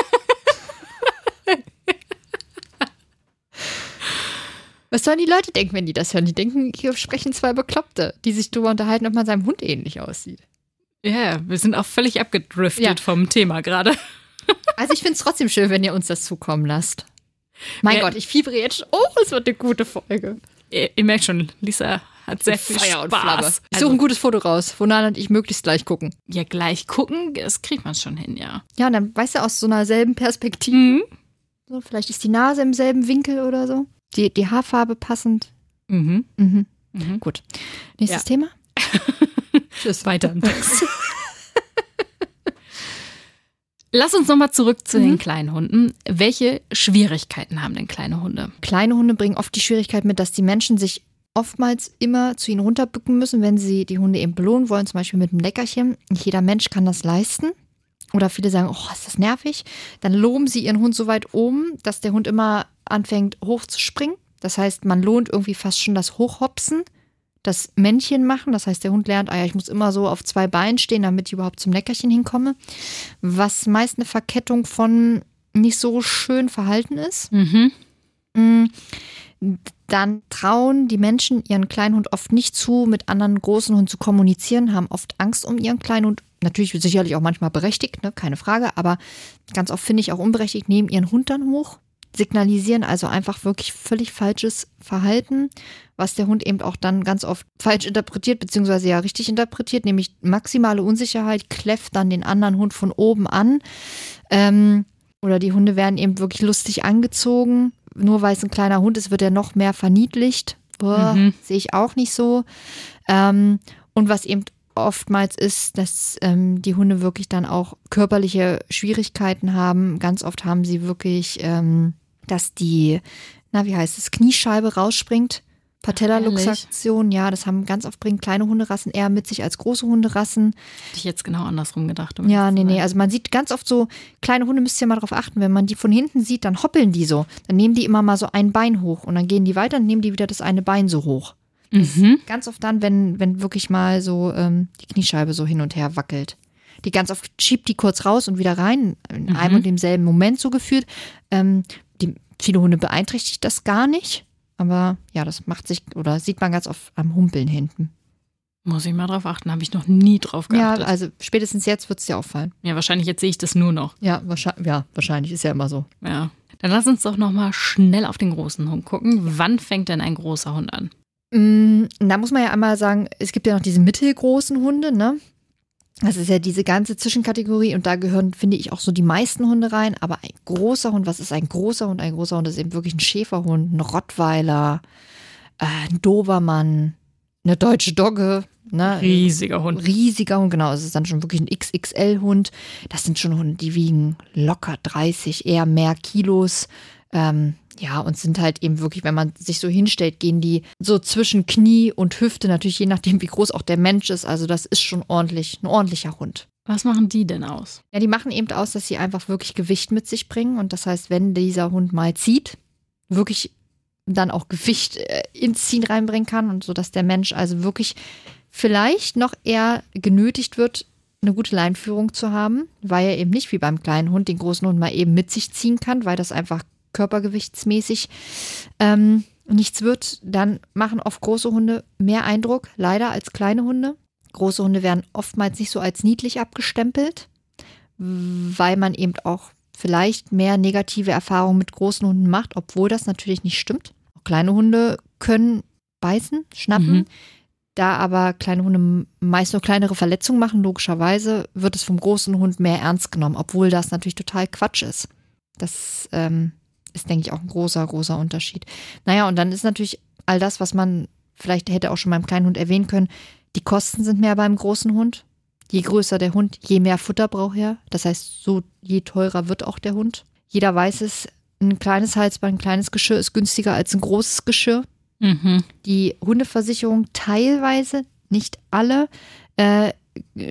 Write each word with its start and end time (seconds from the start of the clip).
Was 4.90 5.04
sollen 5.04 5.18
die 5.18 5.30
Leute 5.30 5.52
denken, 5.52 5.74
wenn 5.74 5.86
die 5.86 5.92
das 5.92 6.14
hören? 6.14 6.24
Die 6.24 6.32
denken, 6.32 6.72
hier 6.74 6.96
sprechen 6.96 7.32
zwei 7.32 7.52
Bekloppte, 7.52 8.14
die 8.24 8.32
sich 8.32 8.50
darüber 8.50 8.70
unterhalten, 8.70 9.06
ob 9.06 9.14
man 9.14 9.24
seinem 9.24 9.46
Hund 9.46 9.62
ähnlich 9.62 10.00
aussieht. 10.00 10.40
Ja, 11.04 11.40
wir 11.46 11.58
sind 11.58 11.74
auch 11.74 11.86
völlig 11.86 12.20
abgedriftet 12.20 12.84
Ja. 12.84 12.94
vom 13.02 13.28
Thema 13.28 13.60
gerade. 13.62 13.94
Also 14.76 14.94
ich 14.94 15.00
finde 15.00 15.12
es 15.12 15.18
trotzdem 15.20 15.48
schön, 15.48 15.68
wenn 15.70 15.84
ihr 15.84 15.92
uns 15.94 16.06
das 16.08 16.24
zukommen 16.24 16.64
lasst. 16.66 17.04
Mein 17.82 17.96
Ja. 17.98 18.02
Gott, 18.02 18.14
ich 18.16 18.26
fiebere 18.26 18.56
jetzt. 18.56 18.78
schon. 18.78 18.88
Oh, 18.90 19.04
es 19.22 19.30
wird 19.30 19.46
eine 19.46 19.54
gute 19.56 19.84
Folge. 19.84 20.38
Ihr, 20.70 20.90
ihr 20.96 21.04
merkt 21.04 21.24
schon, 21.24 21.52
Lisa 21.60 22.00
hat 22.26 22.42
sehr 22.42 22.58
viel 22.58 22.80
Spaß. 22.80 23.04
und 23.04 23.10
Flamme. 23.14 23.46
Ich 23.46 23.54
suche 23.54 23.62
Also, 23.74 23.90
ein 23.90 23.98
gutes 23.98 24.18
Foto 24.18 24.38
raus, 24.38 24.74
wo 24.78 24.86
Nala 24.86 25.08
und 25.08 25.18
ich 25.18 25.28
möglichst 25.30 25.62
gleich 25.64 25.84
gucken. 25.84 26.14
ja, 26.26 26.42
gleich 26.44 26.86
gucken, 26.86 27.34
das 27.34 27.60
kriegt 27.62 27.84
man 27.84 27.94
schon 27.94 28.16
hin, 28.16 28.36
ja. 28.38 28.64
Ja, 28.78 28.86
und 28.88 28.94
dann 28.94 29.14
weißt 29.14 29.34
du 29.36 29.42
aus 29.44 29.60
so 29.60 29.66
einer 29.66 29.84
selben 29.86 30.14
Perspektive. 30.14 30.76
Mhm. 30.76 31.02
So, 31.68 31.80
vielleicht 31.82 32.08
ist 32.10 32.24
die 32.24 32.28
Nase 32.28 32.62
im 32.62 32.72
selben 32.72 33.06
Winkel 33.06 33.40
oder 33.40 33.66
so. 33.68 33.86
Die, 34.16 34.32
die 34.32 34.48
Haarfarbe 34.48 34.96
passend. 34.96 35.52
Mhm. 35.88 36.24
Mhm. 36.38 36.66
Mhm. 36.92 37.20
Gut. 37.20 37.42
Nächstes 38.00 38.22
Ja. 38.22 38.26
Thema? 38.26 38.48
Tschüss, 39.80 40.04
weiter 40.04 40.30
im 40.30 40.42
Text. 40.42 40.84
Lass 43.92 44.14
uns 44.14 44.28
nochmal 44.28 44.52
zurück 44.52 44.86
zu 44.86 45.00
den 45.00 45.18
kleinen 45.18 45.52
Hunden. 45.52 45.94
Welche 46.08 46.60
Schwierigkeiten 46.70 47.60
haben 47.62 47.74
denn 47.74 47.88
kleine 47.88 48.22
Hunde? 48.22 48.52
Kleine 48.60 48.94
Hunde 48.94 49.14
bringen 49.14 49.38
oft 49.38 49.54
die 49.54 49.60
Schwierigkeit 49.60 50.04
mit, 50.04 50.20
dass 50.20 50.32
die 50.32 50.42
Menschen 50.42 50.76
sich 50.76 51.02
oftmals 51.32 51.94
immer 51.98 52.36
zu 52.36 52.50
ihnen 52.50 52.60
runterbücken 52.60 53.18
müssen, 53.18 53.40
wenn 53.40 53.56
sie 53.56 53.86
die 53.86 53.98
Hunde 53.98 54.18
eben 54.18 54.34
belohnen 54.34 54.68
wollen, 54.68 54.84
zum 54.86 54.98
Beispiel 54.98 55.18
mit 55.18 55.32
einem 55.32 55.40
Leckerchen. 55.40 55.96
Nicht 56.10 56.26
jeder 56.26 56.42
Mensch 56.42 56.68
kann 56.68 56.84
das 56.84 57.02
leisten. 57.02 57.52
Oder 58.12 58.28
viele 58.28 58.50
sagen, 58.50 58.68
oh, 58.68 58.92
ist 58.92 59.06
das 59.06 59.16
nervig. 59.18 59.64
Dann 60.00 60.12
loben 60.12 60.46
sie 60.46 60.60
ihren 60.60 60.80
Hund 60.80 60.94
so 60.94 61.06
weit 61.06 61.32
oben, 61.32 61.78
dass 61.82 62.02
der 62.02 62.12
Hund 62.12 62.26
immer 62.26 62.66
anfängt 62.84 63.38
hochzuspringen. 63.42 64.16
Das 64.40 64.58
heißt, 64.58 64.84
man 64.84 65.02
lohnt 65.02 65.30
irgendwie 65.30 65.54
fast 65.54 65.80
schon 65.80 65.94
das 65.94 66.18
Hochhopsen, 66.18 66.84
das 67.42 67.72
Männchen 67.76 68.26
machen. 68.26 68.52
Das 68.52 68.66
heißt, 68.66 68.84
der 68.84 68.92
Hund 68.92 69.08
lernt, 69.08 69.30
ah 69.30 69.36
ja, 69.36 69.44
ich 69.44 69.54
muss 69.54 69.68
immer 69.68 69.92
so 69.92 70.08
auf 70.08 70.22
zwei 70.24 70.46
Beinen 70.46 70.78
stehen, 70.78 71.02
damit 71.02 71.28
ich 71.28 71.32
überhaupt 71.32 71.60
zum 71.60 71.72
Leckerchen 71.72 72.10
hinkomme. 72.10 72.54
Was 73.20 73.66
meist 73.66 73.98
eine 73.98 74.04
Verkettung 74.04 74.66
von 74.66 75.22
nicht 75.52 75.78
so 75.78 76.02
schön 76.02 76.48
Verhalten 76.48 76.96
ist. 76.96 77.32
Mhm. 77.32 77.72
Mm, 78.34 78.64
dann 79.86 80.22
trauen 80.30 80.88
die 80.88 80.98
Menschen 80.98 81.42
ihren 81.48 81.68
kleinen 81.68 81.96
Hund 81.96 82.12
oft 82.12 82.32
nicht 82.32 82.54
zu, 82.54 82.86
mit 82.88 83.08
anderen 83.08 83.40
großen 83.40 83.74
Hunden 83.74 83.88
zu 83.88 83.98
kommunizieren, 83.98 84.74
haben 84.74 84.86
oft 84.90 85.14
Angst 85.18 85.44
um 85.44 85.58
ihren 85.58 85.78
kleinen 85.78 86.06
Hund. 86.06 86.22
Natürlich 86.42 86.72
sicherlich 86.72 87.16
auch 87.16 87.20
manchmal 87.20 87.50
berechtigt, 87.50 88.02
ne? 88.02 88.12
keine 88.12 88.36
Frage, 88.36 88.76
aber 88.76 88.98
ganz 89.52 89.70
oft 89.70 89.84
finde 89.84 90.00
ich 90.00 90.12
auch 90.12 90.18
unberechtigt, 90.18 90.68
nehmen 90.68 90.88
ihren 90.88 91.10
Hund 91.10 91.30
dann 91.30 91.50
hoch, 91.50 91.78
signalisieren 92.16 92.82
also 92.82 93.06
einfach 93.06 93.44
wirklich 93.44 93.72
völlig 93.72 94.12
falsches 94.12 94.68
Verhalten, 94.80 95.50
was 95.96 96.14
der 96.14 96.26
Hund 96.26 96.46
eben 96.46 96.60
auch 96.62 96.76
dann 96.76 97.04
ganz 97.04 97.24
oft 97.24 97.46
falsch 97.60 97.86
interpretiert, 97.86 98.40
beziehungsweise 98.40 98.88
ja 98.88 98.98
richtig 98.98 99.28
interpretiert, 99.28 99.84
nämlich 99.84 100.14
maximale 100.20 100.82
Unsicherheit, 100.82 101.50
kläfft 101.50 101.94
dann 101.94 102.10
den 102.10 102.24
anderen 102.24 102.56
Hund 102.56 102.74
von 102.74 102.92
oben 102.92 103.26
an. 103.26 103.60
Ähm, 104.30 104.86
oder 105.22 105.38
die 105.38 105.52
Hunde 105.52 105.76
werden 105.76 105.98
eben 105.98 106.18
wirklich 106.18 106.42
lustig 106.42 106.84
angezogen. 106.84 107.72
Nur 107.94 108.22
weil 108.22 108.34
es 108.34 108.42
ein 108.42 108.50
kleiner 108.50 108.80
Hund 108.80 108.96
ist, 108.96 109.10
wird 109.10 109.22
er 109.22 109.30
noch 109.30 109.54
mehr 109.54 109.74
verniedlicht. 109.74 110.56
Mhm. 110.80 111.34
Sehe 111.42 111.58
ich 111.58 111.74
auch 111.74 111.96
nicht 111.96 112.14
so. 112.14 112.44
Ähm, 113.08 113.60
und 113.92 114.08
was 114.08 114.24
eben 114.24 114.44
oftmals 114.74 115.36
ist, 115.36 115.78
dass 115.78 116.16
ähm, 116.22 116.62
die 116.62 116.74
Hunde 116.74 117.02
wirklich 117.02 117.28
dann 117.28 117.44
auch 117.44 117.76
körperliche 117.90 118.60
Schwierigkeiten 118.70 119.52
haben. 119.54 119.98
Ganz 119.98 120.22
oft 120.22 120.44
haben 120.44 120.64
sie 120.64 120.82
wirklich, 120.82 121.38
ähm, 121.42 121.94
dass 122.30 122.54
die, 122.54 123.00
na, 123.52 123.64
wie 123.64 123.76
heißt 123.76 123.98
es, 123.98 124.10
Kniescheibe 124.10 124.74
rausspringt. 124.74 125.42
Patellaluxation, 125.82 127.10
ja, 127.10 127.30
das 127.30 127.46
haben 127.46 127.64
ganz 127.64 127.86
oft 127.86 127.98
bringen 128.00 128.20
kleine 128.20 128.46
Hunderassen 128.46 128.92
eher 128.92 129.08
mit 129.08 129.26
sich 129.26 129.42
als 129.42 129.56
große 129.56 129.86
Hunderassen. 129.86 130.54
Hätte 130.88 130.98
ich 130.98 131.04
jetzt 131.04 131.24
genau 131.24 131.44
andersrum 131.44 131.88
gedacht. 131.88 132.20
um 132.20 132.28
Ja, 132.28 132.50
nee, 132.50 132.64
nee. 132.64 132.82
Also 132.82 132.96
man 132.96 133.08
sieht 133.08 133.30
ganz 133.30 133.50
oft 133.50 133.66
so, 133.66 133.88
kleine 134.20 134.46
Hunde 134.46 134.60
müsst 134.60 134.78
ihr 134.80 134.86
mal 134.86 134.96
drauf 134.96 135.12
achten, 135.12 135.40
wenn 135.40 135.52
man 135.52 135.64
die 135.64 135.76
von 135.76 135.90
hinten 135.90 136.22
sieht, 136.22 136.44
dann 136.44 136.62
hoppeln 136.62 136.92
die 136.92 137.06
so. 137.06 137.24
Dann 137.46 137.56
nehmen 137.56 137.74
die 137.74 137.86
immer 137.86 138.02
mal 138.02 138.18
so 138.18 138.28
ein 138.30 138.52
Bein 138.52 138.82
hoch 138.82 139.04
und 139.04 139.14
dann 139.14 139.26
gehen 139.26 139.46
die 139.46 139.56
weiter 139.56 139.78
und 139.78 139.86
nehmen 139.86 140.02
die 140.02 140.12
wieder 140.12 140.26
das 140.26 140.42
eine 140.42 140.60
Bein 140.60 140.86
so 140.88 141.04
hoch. 141.04 141.34
Mhm. 141.70 142.18
Ganz 142.26 142.46
oft 142.46 142.62
dann, 142.62 142.82
wenn, 142.82 143.18
wenn 143.18 143.40
wirklich 143.40 143.70
mal 143.70 144.02
so 144.02 144.34
ähm, 144.34 144.68
die 144.82 144.86
Kniescheibe 144.86 145.32
so 145.32 145.46
hin 145.46 145.62
und 145.62 145.76
her 145.76 145.96
wackelt. 145.96 146.36
Die 146.84 146.90
ganz 146.90 147.10
oft 147.10 147.30
schiebt 147.40 147.68
die 147.68 147.74
kurz 147.74 148.04
raus 148.04 148.28
und 148.28 148.38
wieder 148.38 148.58
rein, 148.58 148.96
in 149.12 149.34
einem 149.34 149.56
und 149.56 149.66
demselben 149.66 150.04
Moment 150.04 150.40
so 150.40 150.50
gefühlt. 150.50 150.86
Ähm, 151.30 151.62
viele 152.42 152.60
Hunde 152.60 152.76
beeinträchtigt 152.76 153.44
das 153.44 153.64
gar 153.64 153.86
nicht. 153.86 154.24
Aber 154.56 154.96
ja, 155.12 155.24
das 155.24 155.46
macht 155.46 155.66
sich 155.68 155.82
oder 155.94 156.20
sieht 156.20 156.40
man 156.40 156.52
ganz 156.52 156.66
oft 156.66 156.92
am 156.94 157.14
Humpeln 157.14 157.48
hinten. 157.48 157.90
Muss 158.64 158.84
ich 158.84 158.92
mal 158.92 159.06
drauf 159.06 159.24
achten, 159.24 159.50
habe 159.50 159.62
ich 159.62 159.72
noch 159.72 159.86
nie 159.86 160.18
drauf 160.18 160.48
Ja, 160.52 160.58
geachtet. 160.74 160.80
Ja, 160.80 160.86
also 160.86 161.08
spätestens 161.18 161.64
jetzt 161.64 161.88
wird 161.88 161.98
es 162.00 162.06
dir 162.06 162.18
auffallen. 162.18 162.52
wahrscheinlich 162.62 163.06
jetzt 163.06 163.20
sehe 163.20 163.30
ich 163.30 163.38
das 163.38 163.54
nur 163.54 163.72
noch. 163.72 163.94
Ja, 164.00 164.20
wahrscheinlich, 164.26 164.66
ja, 164.66 164.84
wahrscheinlich 164.94 165.32
ist 165.32 165.44
ja 165.44 165.50
immer 165.52 165.68
so. 165.70 165.86
Ja. 166.04 166.30
Dann 166.58 166.70
lass 166.70 166.86
uns 166.86 167.00
doch 167.02 167.16
noch 167.16 167.32
mal 167.32 167.54
schnell 167.54 168.04
auf 168.04 168.18
den 168.18 168.32
großen 168.32 168.70
Hund 168.70 168.84
gucken. 168.84 169.18
Wann 169.38 169.58
fängt 169.58 169.88
denn 169.88 170.02
ein 170.02 170.14
großer 170.14 170.54
Hund 170.54 170.70
an? 170.74 170.90
Mm, 171.32 171.84
Da 172.00 172.18
muss 172.18 172.32
man 172.32 172.42
ja 172.42 172.50
einmal 172.50 172.76
sagen, 172.76 173.08
es 173.18 173.32
gibt 173.32 173.46
ja 173.46 173.54
noch 173.54 173.62
diese 173.62 173.80
mittelgroßen 173.80 174.58
Hunde, 174.58 174.92
ne? 174.94 175.16
Das 176.00 176.16
ist 176.16 176.28
ja 176.28 176.38
diese 176.38 176.64
ganze 176.64 176.96
Zwischenkategorie 176.96 177.74
und 177.74 177.86
da 177.86 177.96
gehören, 177.96 178.32
finde 178.32 178.56
ich, 178.56 178.72
auch 178.72 178.80
so 178.80 178.90
die 178.90 179.02
meisten 179.02 179.46
Hunde 179.46 179.70
rein. 179.70 179.94
Aber 180.00 180.18
ein 180.22 180.30
großer 180.46 180.92
Hund, 180.92 181.06
was 181.06 181.20
ist 181.20 181.32
ein 181.32 181.48
großer 181.48 181.88
Hund? 181.88 182.00
Ein 182.00 182.14
großer 182.14 182.38
Hund 182.38 182.48
ist 182.48 182.58
eben 182.58 182.72
wirklich 182.72 182.94
ein 182.94 183.00
Schäferhund, 183.00 183.72
ein 183.72 183.80
Rottweiler, 183.80 184.80
äh, 185.58 185.66
ein 185.90 186.00
Dobermann, 186.00 186.94
eine 187.44 187.56
deutsche 187.56 187.92
Dogge, 187.92 188.44
ne? 188.70 189.00
Riesiger 189.02 189.62
Hund. 189.62 189.86
Riesiger 189.86 190.40
Hund, 190.40 190.50
genau. 190.50 190.72
Es 190.72 190.84
ist 190.84 190.94
dann 190.94 191.04
schon 191.04 191.22
wirklich 191.22 191.42
ein 191.42 191.48
XXL-Hund. 191.48 192.50
Das 192.88 193.04
sind 193.04 193.18
schon 193.18 193.36
Hunde, 193.36 193.56
die 193.56 193.74
wiegen 193.74 194.16
locker 194.32 194.76
30, 194.82 195.44
eher 195.44 195.66
mehr 195.66 195.94
Kilos. 195.94 196.68
Ähm, 197.12 197.54
ja, 197.78 198.00
und 198.00 198.16
sind 198.16 198.38
halt 198.38 198.62
eben 198.62 198.80
wirklich, 198.80 199.04
wenn 199.04 199.14
man 199.14 199.32
sich 199.38 199.60
so 199.60 199.68
hinstellt, 199.68 200.20
gehen 200.20 200.40
die 200.40 200.62
so 200.78 200.98
zwischen 200.98 201.46
Knie 201.46 201.92
und 201.92 202.20
Hüfte, 202.20 202.48
natürlich 202.48 202.78
je 202.78 202.86
nachdem, 202.86 203.22
wie 203.22 203.26
groß 203.26 203.52
auch 203.52 203.62
der 203.62 203.76
Mensch 203.76 204.10
ist. 204.10 204.24
Also 204.24 204.46
das 204.46 204.66
ist 204.66 204.80
schon 204.80 205.04
ordentlich, 205.08 205.60
ein 205.62 205.66
ordentlicher 205.66 206.18
Hund. 206.18 206.48
Was 206.66 206.84
machen 206.84 207.08
die 207.08 207.26
denn 207.26 207.44
aus? 207.44 207.82
Ja, 207.92 208.00
die 208.00 208.06
machen 208.06 208.30
eben 208.30 208.50
aus, 208.52 208.72
dass 208.72 208.86
sie 208.86 208.98
einfach 208.98 209.28
wirklich 209.28 209.54
Gewicht 209.54 209.92
mit 209.92 210.06
sich 210.06 210.28
bringen. 210.28 210.58
Und 210.58 210.72
das 210.72 210.86
heißt, 210.86 211.10
wenn 211.10 211.34
dieser 211.34 211.70
Hund 211.70 211.92
mal 211.92 212.14
zieht, 212.14 212.58
wirklich 213.08 213.50
dann 214.06 214.30
auch 214.30 214.48
Gewicht 214.48 214.96
äh, 214.96 215.22
ins 215.32 215.66
Ziehen 215.66 215.84
reinbringen 215.84 216.26
kann 216.26 216.50
und 216.50 216.64
so, 216.64 216.72
dass 216.72 216.90
der 216.90 217.02
Mensch 217.02 217.32
also 217.32 217.62
wirklich 217.62 217.94
vielleicht 218.50 219.16
noch 219.16 219.34
eher 219.44 219.82
genötigt 219.94 220.58
wird, 220.58 220.86
eine 221.22 221.34
gute 221.34 221.54
Leinführung 221.54 222.12
zu 222.12 222.32
haben, 222.32 222.68
weil 222.82 223.08
er 223.08 223.18
eben 223.18 223.30
nicht 223.30 223.52
wie 223.52 223.58
beim 223.58 223.82
kleinen 223.82 224.10
Hund 224.10 224.28
den 224.28 224.38
großen 224.38 224.66
Hund 224.66 224.78
mal 224.78 224.94
eben 224.94 225.14
mit 225.14 225.30
sich 225.30 225.52
ziehen 225.52 225.78
kann, 225.78 226.04
weil 226.04 226.16
das 226.16 226.32
einfach 226.32 226.62
körpergewichtsmäßig 226.92 228.08
ähm, 228.78 229.24
nichts 229.46 229.82
wird, 229.82 230.20
dann 230.22 230.60
machen 230.74 231.00
oft 231.00 231.20
große 231.20 231.50
Hunde 231.50 231.84
mehr 231.98 232.24
Eindruck, 232.24 232.68
leider 232.76 233.10
als 233.10 233.32
kleine 233.32 233.62
Hunde. 233.62 233.96
Große 234.32 234.62
Hunde 234.62 234.82
werden 234.82 235.04
oftmals 235.12 235.58
nicht 235.58 235.70
so 235.70 235.80
als 235.80 236.04
niedlich 236.04 236.40
abgestempelt, 236.40 237.28
weil 237.98 238.76
man 238.76 238.94
eben 238.94 239.14
auch 239.24 239.50
vielleicht 239.76 240.30
mehr 240.30 240.56
negative 240.56 241.10
Erfahrungen 241.10 241.58
mit 241.58 241.72
großen 241.72 242.06
Hunden 242.06 242.28
macht, 242.28 242.56
obwohl 242.56 242.88
das 242.88 243.06
natürlich 243.06 243.44
nicht 243.44 243.58
stimmt. 243.58 243.92
Auch 244.14 244.24
kleine 244.24 244.52
Hunde 244.52 244.98
können 245.18 245.62
beißen, 246.00 246.44
schnappen. 246.54 246.92
Mhm. 246.92 247.04
Da 247.74 247.96
aber 247.96 248.32
kleine 248.34 248.64
Hunde 248.64 249.06
meist 249.20 249.52
nur 249.52 249.62
kleinere 249.62 249.94
Verletzungen 249.94 250.38
machen, 250.38 250.62
logischerweise 250.62 251.48
wird 251.54 251.76
es 251.76 251.82
vom 251.82 251.98
großen 251.98 252.36
Hund 252.38 252.60
mehr 252.60 252.80
ernst 252.80 253.10
genommen, 253.12 253.36
obwohl 253.36 253.70
das 253.70 253.90
natürlich 253.90 254.16
total 254.16 254.46
Quatsch 254.46 254.82
ist. 254.82 255.08
Das 255.56 256.08
ähm, 256.12 256.52
ist, 256.94 257.08
denke 257.08 257.26
ich, 257.26 257.32
auch 257.32 257.40
ein 257.40 257.48
großer, 257.48 257.86
großer 257.86 258.18
Unterschied. 258.18 258.66
Naja, 259.04 259.28
und 259.28 259.36
dann 259.36 259.52
ist 259.52 259.64
natürlich 259.64 260.00
all 260.26 260.38
das, 260.38 260.60
was 260.60 260.74
man 260.74 261.08
vielleicht 261.34 261.70
hätte 261.70 261.90
auch 261.90 261.96
schon 261.96 262.10
beim 262.10 262.26
kleinen 262.26 262.46
Hund 262.46 262.56
erwähnen 262.56 262.86
können, 262.86 263.08
die 263.56 263.62
Kosten 263.62 264.04
sind 264.04 264.20
mehr 264.20 264.36
beim 264.36 264.56
großen 264.56 264.92
Hund. 264.92 265.24
Je 265.70 265.80
größer 265.82 266.18
der 266.18 266.34
Hund, 266.34 266.58
je 266.62 266.80
mehr 266.80 266.98
Futter 266.98 267.28
braucht 267.28 267.56
er. 267.56 267.78
Das 267.90 268.04
heißt, 268.04 268.42
so 268.42 268.62
je 268.80 269.00
teurer 269.00 269.48
wird 269.48 269.64
auch 269.64 269.78
der 269.78 269.94
Hund. 269.94 270.24
Jeder 270.48 270.74
weiß 270.74 271.00
es, 271.00 271.28
ein 271.60 271.78
kleines 271.78 272.16
Halsband, 272.16 272.54
ein 272.54 272.58
kleines 272.58 272.90
Geschirr 272.90 273.18
ist 273.18 273.32
günstiger 273.32 273.74
als 273.74 273.94
ein 273.94 274.00
großes 274.00 274.44
Geschirr. 274.44 274.82
Mhm. 275.20 275.62
Die 275.86 276.16
Hundeversicherung 276.24 277.06
teilweise, 277.12 278.02
nicht 278.30 278.58
alle, 278.70 279.08
äh, 279.56 279.92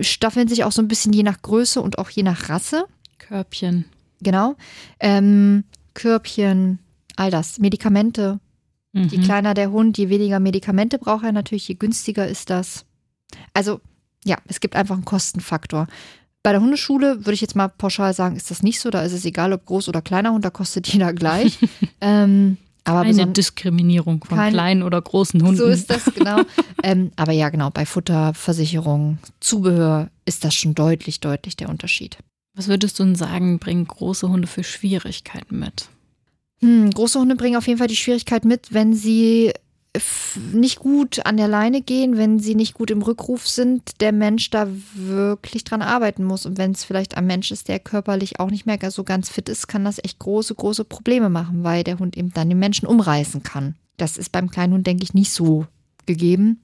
staffeln 0.02 0.48
sich 0.48 0.64
auch 0.64 0.72
so 0.72 0.82
ein 0.82 0.88
bisschen 0.88 1.12
je 1.12 1.24
nach 1.24 1.42
Größe 1.42 1.82
und 1.82 1.98
auch 1.98 2.10
je 2.10 2.24
nach 2.24 2.50
Rasse. 2.50 2.86
Körbchen. 3.18 3.86
Genau. 4.22 4.56
Ähm, 5.00 5.64
Körbchen, 5.94 6.80
all 7.16 7.32
das. 7.32 7.60
Medikamente. 7.60 8.40
Mhm. 8.94 9.08
Je 9.08 9.20
kleiner 9.20 9.54
der 9.54 9.72
Hund, 9.72 9.98
je 9.98 10.10
weniger 10.10 10.40
Medikamente 10.40 10.98
braucht 10.98 11.24
er 11.24 11.32
natürlich, 11.32 11.68
je 11.68 11.76
günstiger 11.76 12.28
ist 12.28 12.50
das. 12.50 12.86
Also, 13.54 13.82
ja, 14.26 14.38
es 14.48 14.60
gibt 14.60 14.76
einfach 14.76 14.96
einen 14.96 15.06
Kostenfaktor. 15.06 15.88
Bei 16.42 16.52
der 16.52 16.62
Hundeschule 16.62 17.20
würde 17.20 17.34
ich 17.34 17.42
jetzt 17.42 17.56
mal 17.56 17.68
pauschal 17.68 18.14
sagen, 18.14 18.36
ist 18.36 18.50
das 18.50 18.64
nicht 18.64 18.80
so. 18.80 18.90
Da 18.90 19.02
ist 19.04 19.12
es 19.14 19.26
egal, 19.26 19.54
ob 19.54 19.66
groß 19.66 19.90
oder 19.90 20.02
kleiner 20.02 20.32
Hund, 20.34 20.44
da 20.46 20.50
kostet 20.50 20.88
jeder 20.94 21.14
gleich. 21.14 21.60
ähm, 22.02 22.58
aber 22.86 23.02
Eine 23.02 23.28
Diskriminierung 23.28 24.24
von 24.24 24.38
Kein- 24.38 24.54
kleinen 24.54 24.84
oder 24.84 25.00
großen 25.02 25.42
Hunden. 25.42 25.58
so 25.58 25.66
ist 25.66 25.90
das, 25.92 26.06
genau. 26.16 26.42
ähm, 26.84 27.12
aber 27.18 27.34
ja, 27.34 27.50
genau, 27.50 27.70
bei 27.70 27.86
Futter, 27.86 28.34
Versicherung, 28.34 29.20
Zubehör 29.42 30.10
ist 30.26 30.44
das 30.44 30.56
schon 30.56 30.74
deutlich, 30.74 31.20
deutlich 31.20 31.56
der 31.58 31.70
Unterschied. 31.70 32.18
Was 32.60 32.68
würdest 32.68 33.00
du 33.00 33.06
denn 33.06 33.16
sagen, 33.16 33.58
bringen 33.58 33.88
große 33.88 34.28
Hunde 34.28 34.46
für 34.46 34.66
Schwierigkeiten 34.66 35.60
mit? 35.60 35.88
Hm, 36.60 36.92
große 36.92 37.18
Hunde 37.18 37.38
bringen 37.38 37.56
auf 37.56 37.66
jeden 37.68 37.78
Fall 37.78 37.88
die 37.88 37.96
Schwierigkeit 37.96 38.44
mit, 38.44 38.74
wenn 38.74 38.94
sie 38.94 39.54
nicht 40.52 40.80
gut 40.80 41.26
an 41.26 41.38
der 41.38 41.48
Leine 41.48 41.82
gehen, 41.82 42.18
wenn 42.18 42.38
sie 42.40 42.56
nicht 42.56 42.74
gut 42.74 42.92
im 42.92 43.02
Rückruf 43.02 43.48
sind, 43.48 44.02
der 44.02 44.12
Mensch 44.12 44.50
da 44.50 44.68
wirklich 44.94 45.64
dran 45.64 45.82
arbeiten 45.82 46.26
muss. 46.26 46.46
Und 46.46 46.58
wenn 46.58 46.72
es 46.72 46.84
vielleicht 46.84 47.16
ein 47.16 47.28
Mensch 47.28 47.50
ist, 47.52 47.70
der 47.70 47.80
körperlich 47.80 48.42
auch 48.42 48.52
nicht 48.52 48.66
mehr 48.66 48.78
so 48.92 49.06
ganz 49.06 49.30
fit 49.30 49.48
ist, 49.48 49.68
kann 49.68 49.86
das 49.86 50.04
echt 50.04 50.20
große, 50.20 50.54
große 50.54 50.84
Probleme 50.84 51.30
machen, 51.30 51.64
weil 51.64 51.86
der 51.86 51.98
Hund 51.98 52.18
eben 52.18 52.34
dann 52.34 52.50
den 52.50 52.60
Menschen 52.60 52.90
umreißen 52.90 53.42
kann. 53.42 53.78
Das 53.96 54.18
ist 54.18 54.34
beim 54.34 54.52
kleinen 54.52 54.74
Hund, 54.74 54.86
denke 54.86 55.06
ich, 55.06 55.14
nicht 55.14 55.32
so 55.32 55.66
gegeben. 56.06 56.62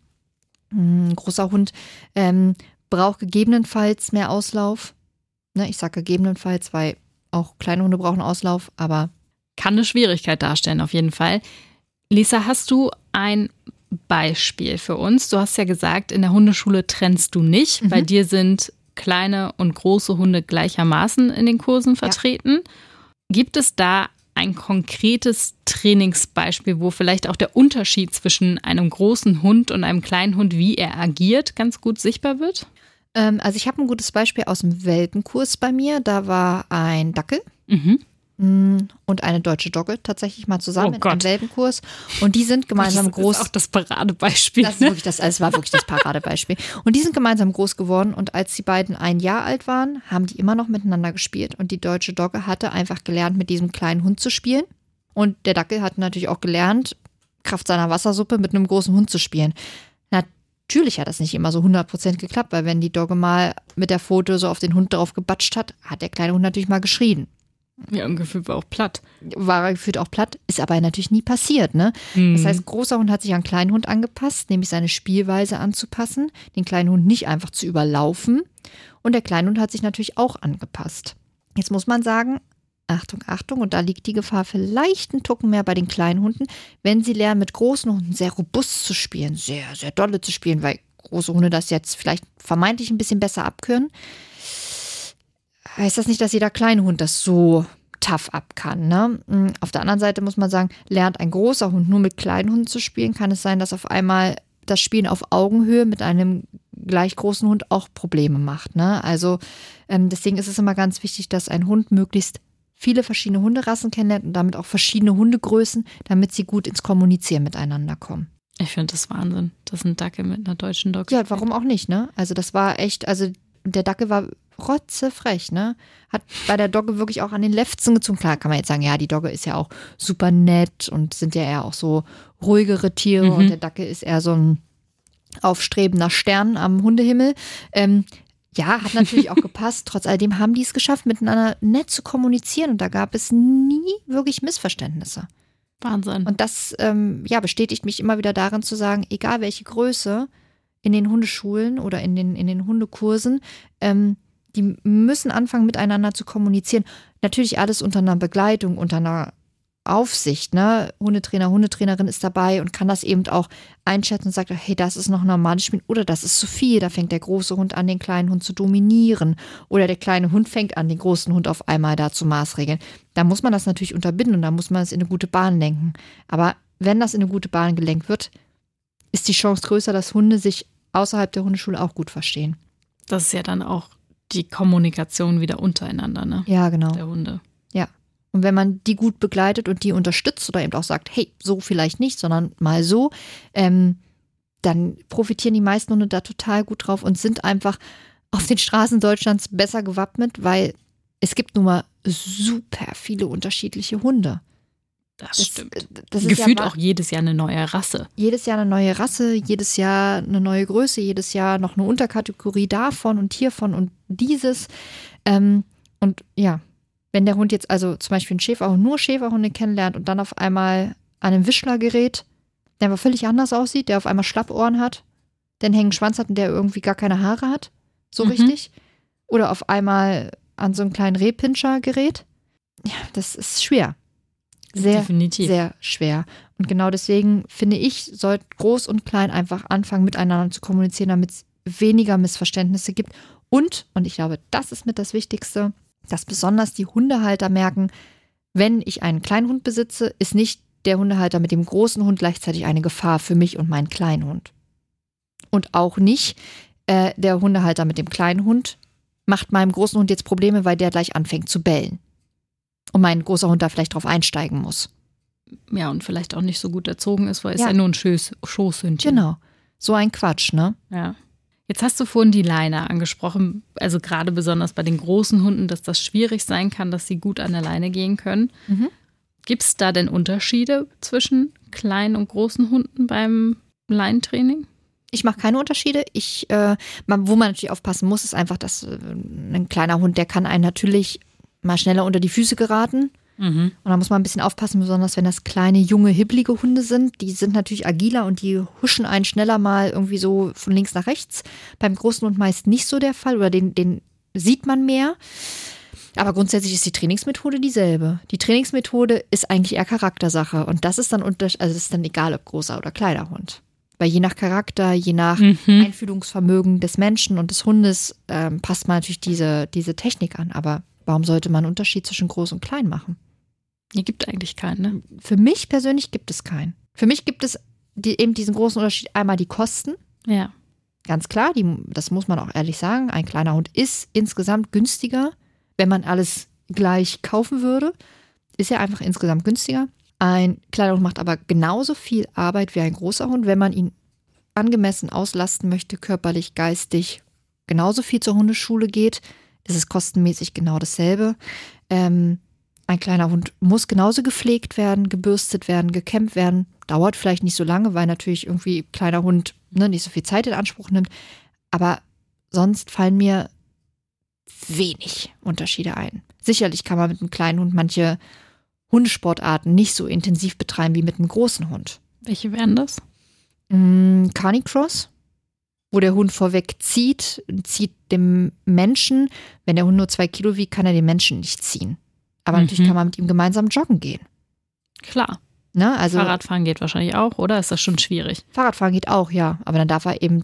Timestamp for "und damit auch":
114.26-114.66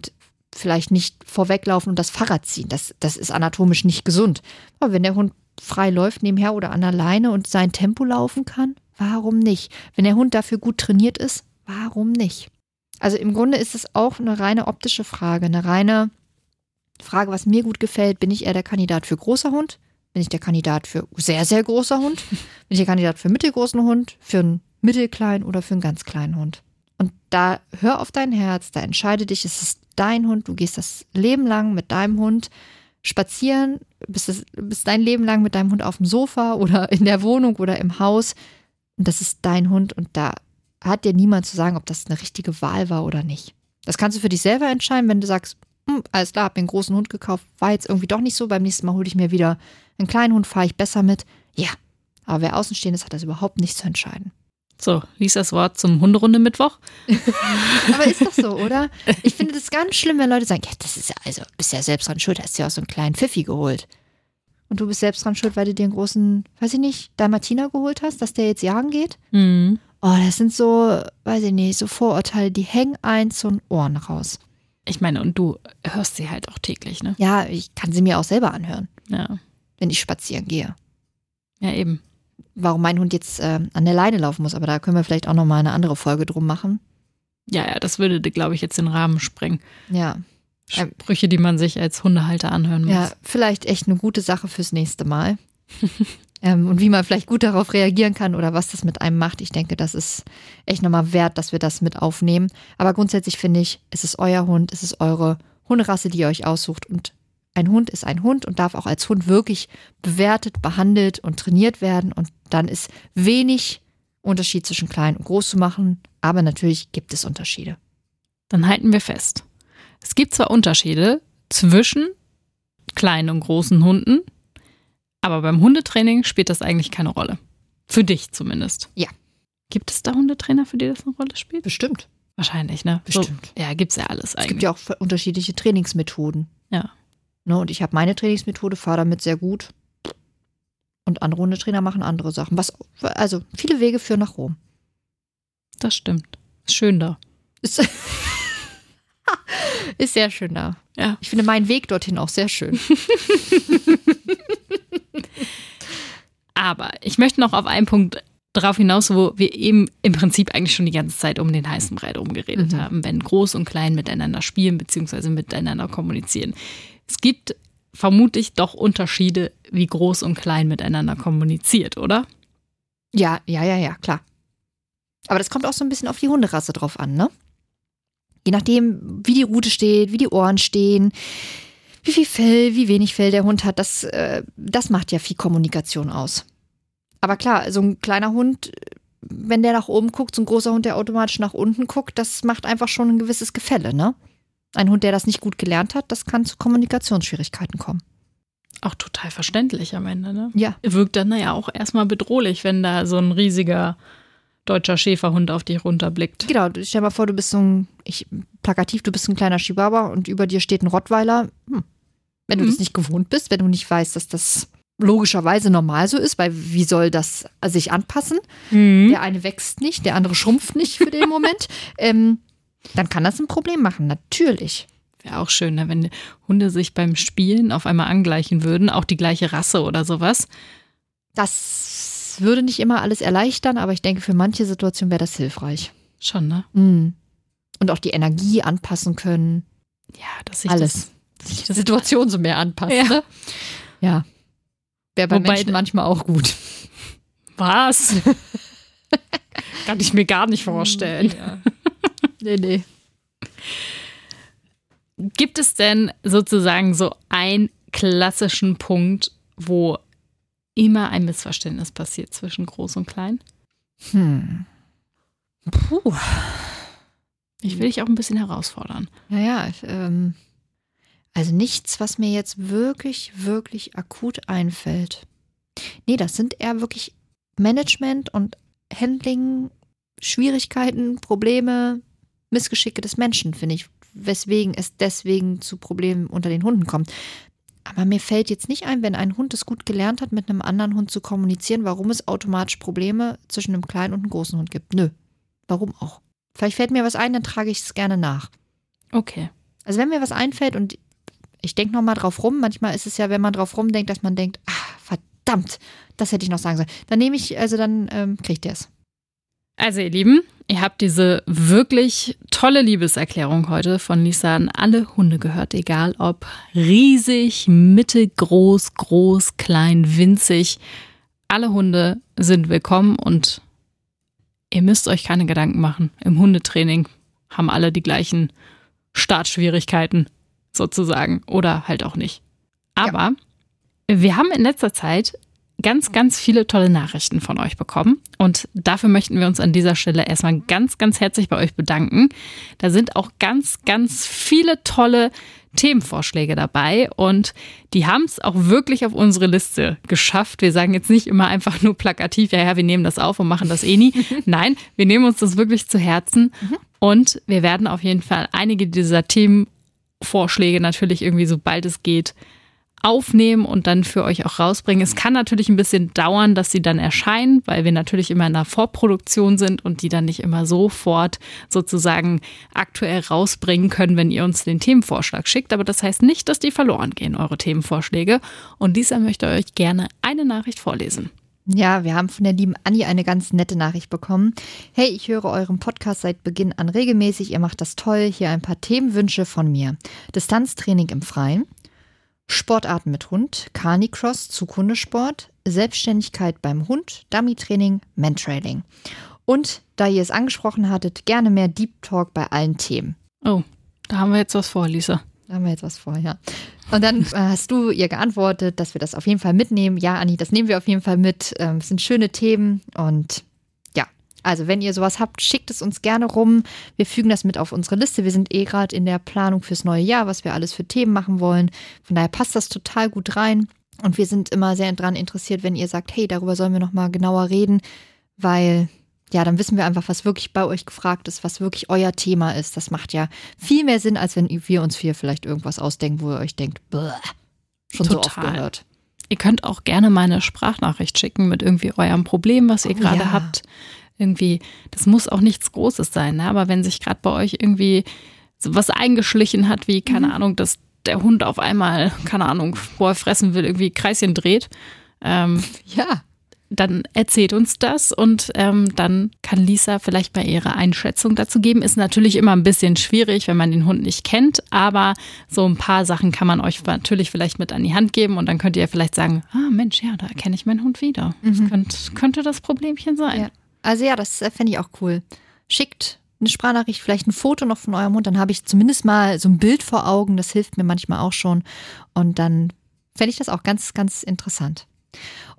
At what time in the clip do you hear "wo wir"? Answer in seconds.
159.10-159.54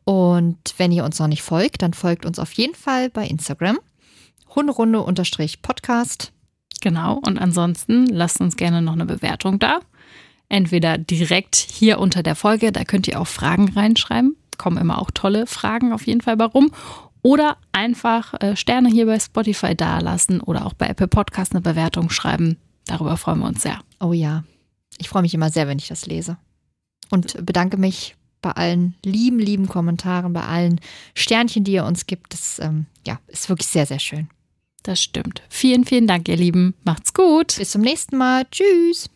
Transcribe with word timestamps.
Und 0.03 0.57
wenn 0.77 0.91
ihr 0.91 1.05
uns 1.05 1.19
noch 1.19 1.27
nicht 1.27 1.41
folgt, 1.41 1.81
dann 1.81 1.93
folgt 1.93 2.25
uns 2.25 2.37
auf 2.37 2.51
jeden 2.53 2.75
Fall 2.75 3.09
bei 3.09 3.25
Instagram. 3.25 3.79
Hunderunde-Podcast. 4.53 6.31
Genau. 6.81 7.21
Und 7.25 7.39
ansonsten 7.39 8.07
lasst 8.07 8.41
uns 8.41 8.57
gerne 8.57 8.81
noch 8.81 8.93
eine 8.93 9.05
Bewertung 9.05 9.59
da. 9.59 9.79
Entweder 10.49 10.97
direkt 10.97 11.55
hier 11.55 11.99
unter 11.99 12.21
der 12.21 12.35
Folge, 12.35 12.73
da 12.73 12.83
könnt 12.83 13.07
ihr 13.07 13.21
auch 13.21 13.27
Fragen 13.27 13.69
reinschreiben. 13.69 14.35
Kommen 14.57 14.77
immer 14.77 15.01
auch 15.01 15.09
tolle 15.11 15.47
Fragen 15.47 15.93
auf 15.93 16.05
jeden 16.05 16.21
Fall 16.21 16.35
bei 16.37 16.45
rum. 16.45 16.71
Oder 17.23 17.57
einfach 17.71 18.33
äh, 18.41 18.55
Sterne 18.55 18.89
hier 18.89 19.05
bei 19.05 19.17
Spotify 19.17 19.75
dalassen 19.75 20.41
oder 20.41 20.65
auch 20.65 20.73
bei 20.73 20.87
Apple 20.87 21.07
Podcast 21.07 21.53
eine 21.53 21.61
Bewertung 21.61 22.09
schreiben. 22.09 22.57
Darüber 22.85 23.17
freuen 23.17 23.39
wir 23.39 23.47
uns 23.47 23.63
sehr. 23.63 23.79
Oh 23.99 24.11
ja, 24.11 24.43
ich 24.97 25.09
freue 25.09 25.21
mich 25.21 25.33
immer 25.33 25.49
sehr, 25.49 25.67
wenn 25.67 25.79
ich 25.79 25.87
das 25.87 26.05
lese. 26.05 26.37
Und 27.09 27.45
bedanke 27.45 27.77
mich 27.77 28.15
bei 28.41 28.51
allen 28.51 28.95
lieben, 29.05 29.39
lieben 29.39 29.67
Kommentaren, 29.67 30.33
bei 30.33 30.43
allen 30.43 30.81
Sternchen, 31.15 31.63
die 31.63 31.73
ihr 31.73 31.85
uns 31.85 32.05
gibt. 32.05 32.33
Das 32.33 32.59
ähm, 32.59 32.87
ja, 33.07 33.19
ist 33.27 33.47
wirklich 33.49 33.69
sehr, 33.69 33.85
sehr 33.85 33.99
schön. 33.99 34.29
Das 34.83 35.01
stimmt. 35.01 35.41
Vielen, 35.47 35.85
vielen 35.85 36.07
Dank, 36.07 36.27
ihr 36.27 36.35
Lieben. 36.35 36.73
Macht's 36.83 37.13
gut. 37.13 37.55
Bis 37.57 37.71
zum 37.71 37.81
nächsten 37.81 38.17
Mal. 38.17 38.43
Tschüss. 38.51 39.09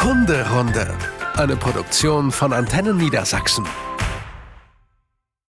Hunderunde. 0.00 0.96
Eine 1.34 1.56
Produktion 1.56 2.30
von 2.30 2.52
Antennen 2.52 2.96
Niedersachsen. 2.96 3.66